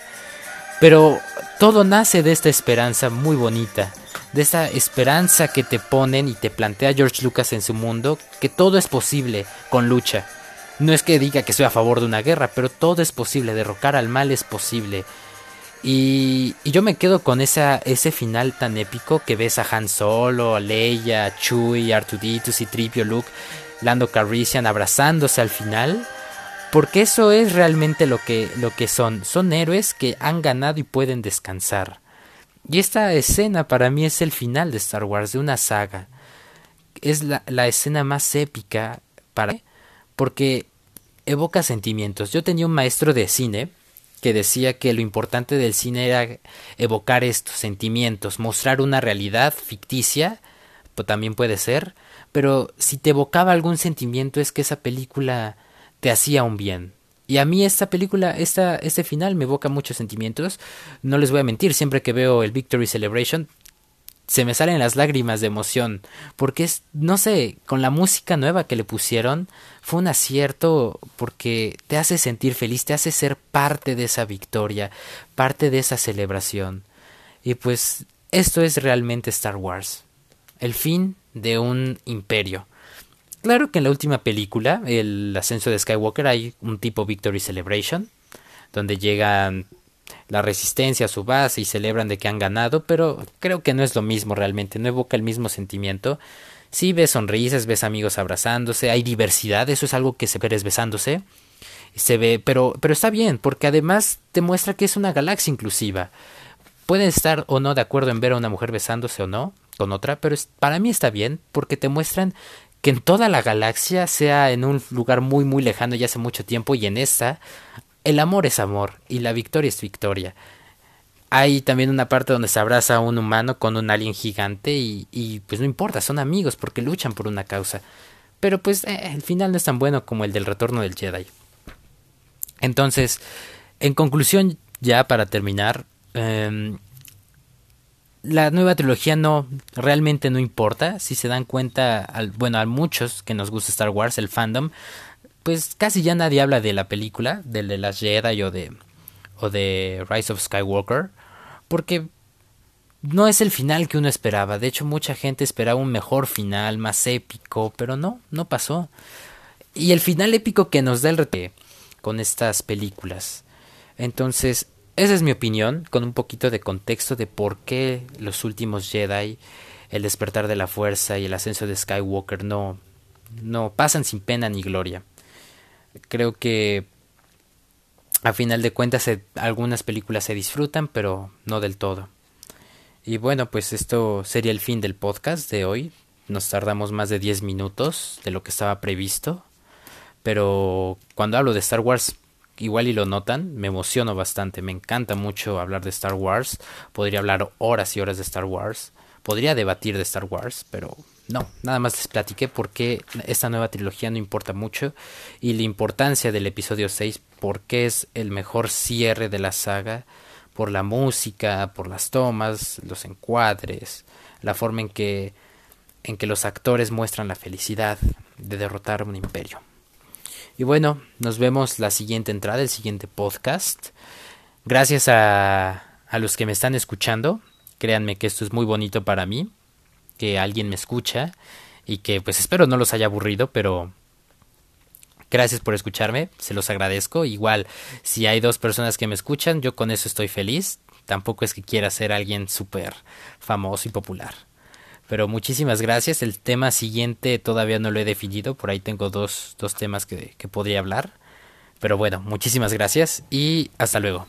pero 0.78 1.18
todo 1.58 1.82
nace 1.82 2.22
de 2.22 2.30
esta 2.30 2.48
esperanza 2.48 3.10
muy 3.10 3.34
bonita, 3.34 3.92
de 4.32 4.42
esta 4.42 4.68
esperanza 4.68 5.48
que 5.48 5.64
te 5.64 5.78
ponen 5.78 6.28
y 6.28 6.34
te 6.34 6.50
plantea 6.50 6.94
George 6.94 7.22
Lucas 7.22 7.52
en 7.52 7.62
su 7.62 7.74
mundo, 7.74 8.18
que 8.40 8.48
todo 8.48 8.78
es 8.78 8.88
posible 8.88 9.46
con 9.68 9.88
lucha. 9.88 10.26
No 10.78 10.92
es 10.92 11.02
que 11.02 11.18
diga 11.18 11.42
que 11.42 11.52
soy 11.52 11.66
a 11.66 11.70
favor 11.70 12.00
de 12.00 12.06
una 12.06 12.22
guerra, 12.22 12.48
pero 12.54 12.68
todo 12.68 13.02
es 13.02 13.12
posible, 13.12 13.54
derrocar 13.54 13.96
al 13.96 14.08
mal 14.08 14.30
es 14.30 14.44
posible. 14.44 15.04
Y, 15.82 16.54
yo 16.64 16.82
me 16.82 16.94
quedo 16.94 17.20
con 17.20 17.40
esa, 17.40 17.76
ese 17.84 18.12
final 18.12 18.52
tan 18.52 18.76
épico 18.76 19.20
que 19.24 19.36
ves 19.36 19.58
a 19.58 19.66
Han 19.70 19.88
Solo, 19.88 20.56
a 20.56 20.60
Leia, 20.60 21.26
a 21.26 21.36
Chewie, 21.36 21.94
Artuditus 21.94 22.56
Tripio, 22.70 23.04
Luke, 23.04 23.28
Lando 23.80 24.08
Calrissian 24.08 24.66
abrazándose 24.66 25.40
al 25.40 25.50
final. 25.50 26.06
Porque 26.70 27.02
eso 27.02 27.32
es 27.32 27.52
realmente 27.52 28.06
lo 28.06 28.18
que, 28.18 28.48
lo 28.56 28.74
que 28.74 28.86
son. 28.86 29.24
Son 29.24 29.52
héroes 29.52 29.92
que 29.92 30.16
han 30.20 30.40
ganado 30.40 30.78
y 30.78 30.84
pueden 30.84 31.20
descansar. 31.20 31.98
Y 32.70 32.78
esta 32.78 33.12
escena 33.14 33.66
para 33.66 33.90
mí 33.90 34.04
es 34.04 34.22
el 34.22 34.30
final 34.30 34.70
de 34.70 34.76
Star 34.76 35.02
Wars, 35.02 35.32
de 35.32 35.40
una 35.40 35.56
saga. 35.56 36.06
Es 37.00 37.24
la, 37.24 37.66
escena 37.66 38.04
más 38.04 38.32
épica 38.36 39.00
para 39.34 39.56
porque 40.14 40.66
evoca 41.26 41.64
sentimientos. 41.64 42.30
Yo 42.30 42.44
tenía 42.44 42.66
un 42.66 42.72
maestro 42.72 43.12
de 43.12 43.26
cine 43.26 43.70
que 44.20 44.32
decía 44.32 44.78
que 44.78 44.92
lo 44.92 45.00
importante 45.00 45.56
del 45.56 45.74
cine 45.74 46.06
era 46.06 46.38
evocar 46.78 47.24
estos 47.24 47.56
sentimientos, 47.56 48.38
mostrar 48.38 48.80
una 48.80 49.00
realidad 49.00 49.52
ficticia, 49.52 50.40
pues 50.94 51.06
también 51.06 51.34
puede 51.34 51.56
ser, 51.56 51.94
pero 52.30 52.72
si 52.78 52.98
te 52.98 53.10
evocaba 53.10 53.50
algún 53.50 53.78
sentimiento 53.78 54.40
es 54.40 54.52
que 54.52 54.60
esa 54.60 54.76
película 54.76 55.56
te 55.98 56.10
hacía 56.10 56.44
un 56.44 56.56
bien. 56.56 56.92
Y 57.30 57.38
a 57.38 57.44
mí 57.44 57.64
esta 57.64 57.88
película, 57.88 58.36
esta, 58.36 58.74
este 58.74 59.04
final 59.04 59.36
me 59.36 59.44
evoca 59.44 59.68
muchos 59.68 59.96
sentimientos. 59.96 60.58
No 61.02 61.16
les 61.16 61.30
voy 61.30 61.38
a 61.38 61.44
mentir, 61.44 61.74
siempre 61.74 62.02
que 62.02 62.12
veo 62.12 62.42
el 62.42 62.50
Victory 62.50 62.88
Celebration 62.88 63.46
se 64.26 64.44
me 64.44 64.54
salen 64.54 64.80
las 64.80 64.94
lágrimas 64.94 65.40
de 65.40 65.48
emoción, 65.48 66.02
porque 66.36 66.62
es, 66.62 66.82
no 66.92 67.18
sé, 67.18 67.58
con 67.66 67.82
la 67.82 67.90
música 67.90 68.36
nueva 68.36 68.64
que 68.64 68.76
le 68.76 68.84
pusieron, 68.84 69.48
fue 69.80 69.98
un 69.98 70.06
acierto 70.06 71.00
porque 71.16 71.76
te 71.88 71.98
hace 71.98 72.16
sentir 72.16 72.54
feliz, 72.54 72.84
te 72.84 72.94
hace 72.94 73.10
ser 73.10 73.36
parte 73.36 73.96
de 73.96 74.04
esa 74.04 74.24
victoria, 74.24 74.92
parte 75.34 75.70
de 75.70 75.80
esa 75.80 75.96
celebración. 75.96 76.84
Y 77.42 77.54
pues 77.54 78.06
esto 78.30 78.62
es 78.62 78.76
realmente 78.80 79.30
Star 79.30 79.56
Wars, 79.56 80.04
el 80.60 80.74
fin 80.74 81.16
de 81.34 81.58
un 81.58 81.98
imperio. 82.04 82.68
Claro 83.42 83.70
que 83.70 83.78
en 83.78 83.84
la 83.84 83.90
última 83.90 84.18
película, 84.18 84.82
el 84.86 85.34
ascenso 85.36 85.70
de 85.70 85.78
Skywalker, 85.78 86.26
hay 86.26 86.54
un 86.60 86.78
tipo 86.78 87.06
Victory 87.06 87.40
Celebration, 87.40 88.10
donde 88.72 88.98
llegan 88.98 89.66
la 90.28 90.42
resistencia 90.42 91.06
a 91.06 91.08
su 91.08 91.24
base 91.24 91.60
y 91.60 91.64
celebran 91.64 92.08
de 92.08 92.18
que 92.18 92.28
han 92.28 92.38
ganado, 92.38 92.84
pero 92.84 93.24
creo 93.38 93.62
que 93.62 93.74
no 93.74 93.82
es 93.82 93.94
lo 93.94 94.02
mismo 94.02 94.34
realmente, 94.34 94.78
no 94.78 94.88
evoca 94.88 95.16
el 95.16 95.22
mismo 95.22 95.48
sentimiento. 95.48 96.18
Sí 96.70 96.92
ves 96.92 97.12
sonrisas, 97.12 97.66
ves 97.66 97.82
amigos 97.82 98.18
abrazándose, 98.18 98.90
hay 98.90 99.02
diversidad, 99.02 99.68
eso 99.70 99.86
es 99.86 99.94
algo 99.94 100.16
que 100.16 100.26
se 100.26 100.38
ve 100.38 100.48
besándose. 100.48 101.22
Se 101.96 102.18
ve, 102.18 102.40
pero, 102.44 102.74
pero 102.80 102.92
está 102.92 103.10
bien, 103.10 103.38
porque 103.38 103.66
además 103.66 104.20
te 104.30 104.40
muestra 104.40 104.74
que 104.74 104.84
es 104.84 104.96
una 104.96 105.12
galaxia 105.12 105.50
inclusiva. 105.50 106.10
Pueden 106.86 107.08
estar 107.08 107.44
o 107.48 107.58
no 107.58 107.74
de 107.74 107.80
acuerdo 107.80 108.10
en 108.10 108.20
ver 108.20 108.32
a 108.32 108.36
una 108.36 108.48
mujer 108.48 108.70
besándose 108.70 109.22
o 109.22 109.26
no 109.26 109.52
con 109.76 109.92
otra, 109.92 110.20
pero 110.20 110.36
para 110.58 110.78
mí 110.78 110.90
está 110.90 111.10
bien, 111.10 111.40
porque 111.52 111.76
te 111.76 111.88
muestran 111.88 112.34
que 112.82 112.90
en 112.90 113.00
toda 113.00 113.28
la 113.28 113.42
galaxia, 113.42 114.06
sea 114.06 114.50
en 114.50 114.64
un 114.64 114.82
lugar 114.90 115.20
muy 115.20 115.44
muy 115.44 115.62
lejano 115.62 115.94
ya 115.94 116.06
hace 116.06 116.18
mucho 116.18 116.44
tiempo 116.44 116.74
y 116.74 116.86
en 116.86 116.96
esta, 116.96 117.40
el 118.04 118.18
amor 118.18 118.46
es 118.46 118.58
amor 118.58 119.00
y 119.08 119.20
la 119.20 119.32
victoria 119.32 119.68
es 119.68 119.80
victoria. 119.80 120.34
Hay 121.32 121.60
también 121.60 121.90
una 121.90 122.08
parte 122.08 122.32
donde 122.32 122.48
se 122.48 122.58
abraza 122.58 122.96
a 122.96 123.00
un 123.00 123.16
humano 123.18 123.58
con 123.58 123.76
un 123.76 123.90
alien 123.90 124.14
gigante 124.14 124.72
y, 124.72 125.06
y 125.12 125.40
pues 125.40 125.60
no 125.60 125.66
importa, 125.66 126.00
son 126.00 126.18
amigos 126.18 126.56
porque 126.56 126.82
luchan 126.82 127.12
por 127.12 127.28
una 127.28 127.44
causa. 127.44 127.82
Pero 128.40 128.58
pues 128.58 128.84
eh, 128.84 129.12
el 129.14 129.22
final 129.22 129.52
no 129.52 129.58
es 129.58 129.64
tan 129.64 129.78
bueno 129.78 130.04
como 130.04 130.24
el 130.24 130.32
del 130.32 130.46
retorno 130.46 130.80
del 130.80 130.96
Jedi. 130.96 131.26
Entonces, 132.60 133.20
en 133.78 133.94
conclusión, 133.94 134.58
ya 134.80 135.06
para 135.06 135.26
terminar, 135.26 135.84
em, 136.14 136.78
la 138.22 138.50
nueva 138.50 138.74
trilogía 138.74 139.16
no 139.16 139.46
realmente 139.74 140.30
no 140.30 140.38
importa. 140.38 140.98
Si 140.98 141.14
se 141.14 141.28
dan 141.28 141.44
cuenta, 141.44 142.04
al, 142.04 142.30
bueno, 142.30 142.58
a 142.58 142.66
muchos 142.66 143.22
que 143.22 143.34
nos 143.34 143.50
gusta 143.50 143.70
Star 143.70 143.90
Wars, 143.90 144.18
el 144.18 144.28
fandom, 144.28 144.70
pues 145.42 145.74
casi 145.76 146.02
ya 146.02 146.14
nadie 146.14 146.40
habla 146.40 146.60
de 146.60 146.72
la 146.72 146.88
película, 146.88 147.42
de, 147.44 147.62
de 147.62 147.78
las 147.78 148.00
Jedi 148.00 148.42
o 148.42 148.50
de, 148.50 148.72
o 149.38 149.50
de 149.50 150.04
Rise 150.08 150.32
of 150.32 150.40
Skywalker, 150.40 151.10
porque 151.68 152.08
no 153.02 153.28
es 153.28 153.40
el 153.40 153.50
final 153.50 153.88
que 153.88 153.98
uno 153.98 154.08
esperaba. 154.08 154.58
De 154.58 154.66
hecho, 154.66 154.84
mucha 154.84 155.14
gente 155.14 155.44
esperaba 155.44 155.80
un 155.80 155.90
mejor 155.90 156.26
final, 156.26 156.78
más 156.78 157.06
épico, 157.06 157.72
pero 157.76 157.96
no, 157.96 158.20
no 158.30 158.48
pasó. 158.48 158.90
Y 159.74 159.92
el 159.92 160.00
final 160.00 160.34
épico 160.34 160.68
que 160.68 160.82
nos 160.82 161.02
da 161.02 161.10
el 161.10 161.16
rete 161.16 161.52
con 162.02 162.20
estas 162.20 162.62
películas. 162.62 163.44
Entonces, 163.96 164.66
esa 165.00 165.14
es 165.14 165.22
mi 165.22 165.30
opinión, 165.30 165.86
con 165.88 166.04
un 166.04 166.12
poquito 166.12 166.50
de 166.50 166.60
contexto 166.60 167.16
de 167.16 167.26
por 167.26 167.56
qué 167.56 168.06
los 168.18 168.44
últimos 168.44 168.90
Jedi, 168.90 169.38
el 169.88 170.02
despertar 170.02 170.46
de 170.46 170.56
la 170.56 170.66
fuerza 170.66 171.18
y 171.18 171.24
el 171.24 171.32
ascenso 171.32 171.66
de 171.66 171.74
Skywalker 171.74 172.44
no, 172.44 172.78
no 173.40 173.72
pasan 173.74 174.04
sin 174.04 174.20
pena 174.20 174.50
ni 174.50 174.60
gloria. 174.60 175.02
Creo 176.08 176.32
que 176.34 176.84
a 178.22 178.34
final 178.34 178.60
de 178.60 178.74
cuentas 178.74 179.10
algunas 179.36 179.82
películas 179.82 180.24
se 180.24 180.34
disfrutan, 180.34 180.86
pero 180.86 181.30
no 181.46 181.60
del 181.60 181.78
todo. 181.78 182.10
Y 183.02 183.16
bueno, 183.16 183.50
pues 183.50 183.72
esto 183.72 184.22
sería 184.24 184.52
el 184.52 184.60
fin 184.60 184.82
del 184.82 184.94
podcast 184.94 185.50
de 185.50 185.64
hoy. 185.64 185.92
Nos 186.28 186.50
tardamos 186.50 186.92
más 186.92 187.08
de 187.08 187.18
10 187.18 187.40
minutos 187.40 188.20
de 188.22 188.32
lo 188.32 188.42
que 188.42 188.50
estaba 188.50 188.82
previsto. 188.82 189.42
Pero 190.22 190.98
cuando 191.14 191.38
hablo 191.38 191.54
de 191.54 191.60
Star 191.60 191.80
Wars, 191.80 192.16
igual 192.60 192.86
y 192.86 192.92
lo 192.92 193.06
notan, 193.06 193.56
me 193.56 193.66
emociono 193.66 194.14
bastante. 194.14 194.62
Me 194.62 194.70
encanta 194.70 195.16
mucho 195.16 195.58
hablar 195.58 195.82
de 195.82 195.90
Star 195.90 196.14
Wars. 196.14 196.58
Podría 196.92 197.18
hablar 197.18 197.50
horas 197.58 197.96
y 197.96 198.00
horas 198.00 198.18
de 198.18 198.22
Star 198.22 198.44
Wars. 198.44 198.92
Podría 199.22 199.54
debatir 199.54 199.96
de 199.96 200.02
Star 200.02 200.24
Wars, 200.24 200.64
pero 200.70 200.96
no, 201.28 201.48
nada 201.62 201.78
más 201.78 201.96
les 201.96 202.08
platiqué 202.08 202.48
por 202.48 202.70
qué 202.70 203.02
esta 203.26 203.50
nueva 203.50 203.68
trilogía 203.68 204.10
no 204.10 204.18
importa 204.18 204.52
mucho 204.52 204.94
y 205.40 205.52
la 205.52 205.62
importancia 205.62 206.32
del 206.32 206.46
episodio 206.46 206.88
6, 206.88 207.20
porque 207.38 207.86
es 207.86 208.08
el 208.14 208.30
mejor 208.30 208.68
cierre 208.68 209.28
de 209.28 209.38
la 209.38 209.52
saga, 209.52 210.04
por 210.54 210.70
la 210.70 210.82
música, 210.82 211.72
por 211.74 211.86
las 211.86 212.10
tomas, 212.10 212.80
los 212.84 213.04
encuadres, 213.04 214.04
la 214.42 214.54
forma 214.54 214.80
en 214.82 214.88
que, 214.88 215.32
en 216.02 216.16
que 216.16 216.26
los 216.26 216.44
actores 216.44 216.90
muestran 216.90 217.28
la 217.28 217.36
felicidad 217.36 217.98
de 218.36 218.56
derrotar 218.56 219.02
un 219.04 219.16
imperio. 219.16 219.60
Y 220.60 220.64
bueno, 220.64 221.00
nos 221.18 221.38
vemos 221.38 221.78
la 221.78 221.90
siguiente 221.90 222.30
entrada, 222.30 222.60
el 222.60 222.68
siguiente 222.68 223.06
podcast. 223.06 223.92
Gracias 224.66 225.08
a, 225.08 225.82
a 226.06 226.18
los 226.18 226.36
que 226.36 226.44
me 226.44 226.52
están 226.52 226.74
escuchando. 226.74 227.40
Créanme 227.78 228.16
que 228.16 228.26
esto 228.26 228.44
es 228.44 228.52
muy 228.52 228.66
bonito 228.66 229.02
para 229.02 229.24
mí 229.24 229.48
que 230.18 230.38
alguien 230.38 230.68
me 230.68 230.74
escucha 230.74 231.32
y 231.86 231.98
que 231.98 232.20
pues 232.20 232.40
espero 232.40 232.66
no 232.66 232.76
los 232.76 232.92
haya 232.92 233.06
aburrido, 233.06 233.50
pero 233.50 233.90
gracias 235.30 235.62
por 235.62 235.72
escucharme, 235.72 236.28
se 236.36 236.52
los 236.52 236.68
agradezco. 236.68 237.24
Igual, 237.24 237.66
si 238.02 238.26
hay 238.26 238.40
dos 238.40 238.58
personas 238.58 238.98
que 238.98 239.06
me 239.06 239.14
escuchan, 239.14 239.62
yo 239.62 239.74
con 239.74 239.90
eso 239.90 240.08
estoy 240.08 240.28
feliz. 240.28 240.78
Tampoco 241.06 241.46
es 241.46 241.54
que 241.54 241.62
quiera 241.62 241.88
ser 241.88 242.12
alguien 242.12 242.50
súper 242.50 242.94
famoso 243.38 243.88
y 243.88 243.92
popular. 243.92 244.34
Pero 245.10 245.26
muchísimas 245.26 245.82
gracias. 245.82 246.22
El 246.22 246.38
tema 246.38 246.70
siguiente 246.70 247.40
todavía 247.40 247.80
no 247.80 247.90
lo 247.90 247.98
he 247.98 248.04
definido. 248.04 248.54
Por 248.54 248.70
ahí 248.70 248.78
tengo 248.78 249.10
dos, 249.10 249.56
dos 249.58 249.74
temas 249.74 250.06
que, 250.06 250.36
que 250.38 250.46
podría 250.46 250.78
hablar. 250.78 251.14
Pero 251.80 251.98
bueno, 251.98 252.20
muchísimas 252.20 252.72
gracias 252.72 253.24
y 253.28 253.72
hasta 253.76 253.98
luego. 253.98 254.28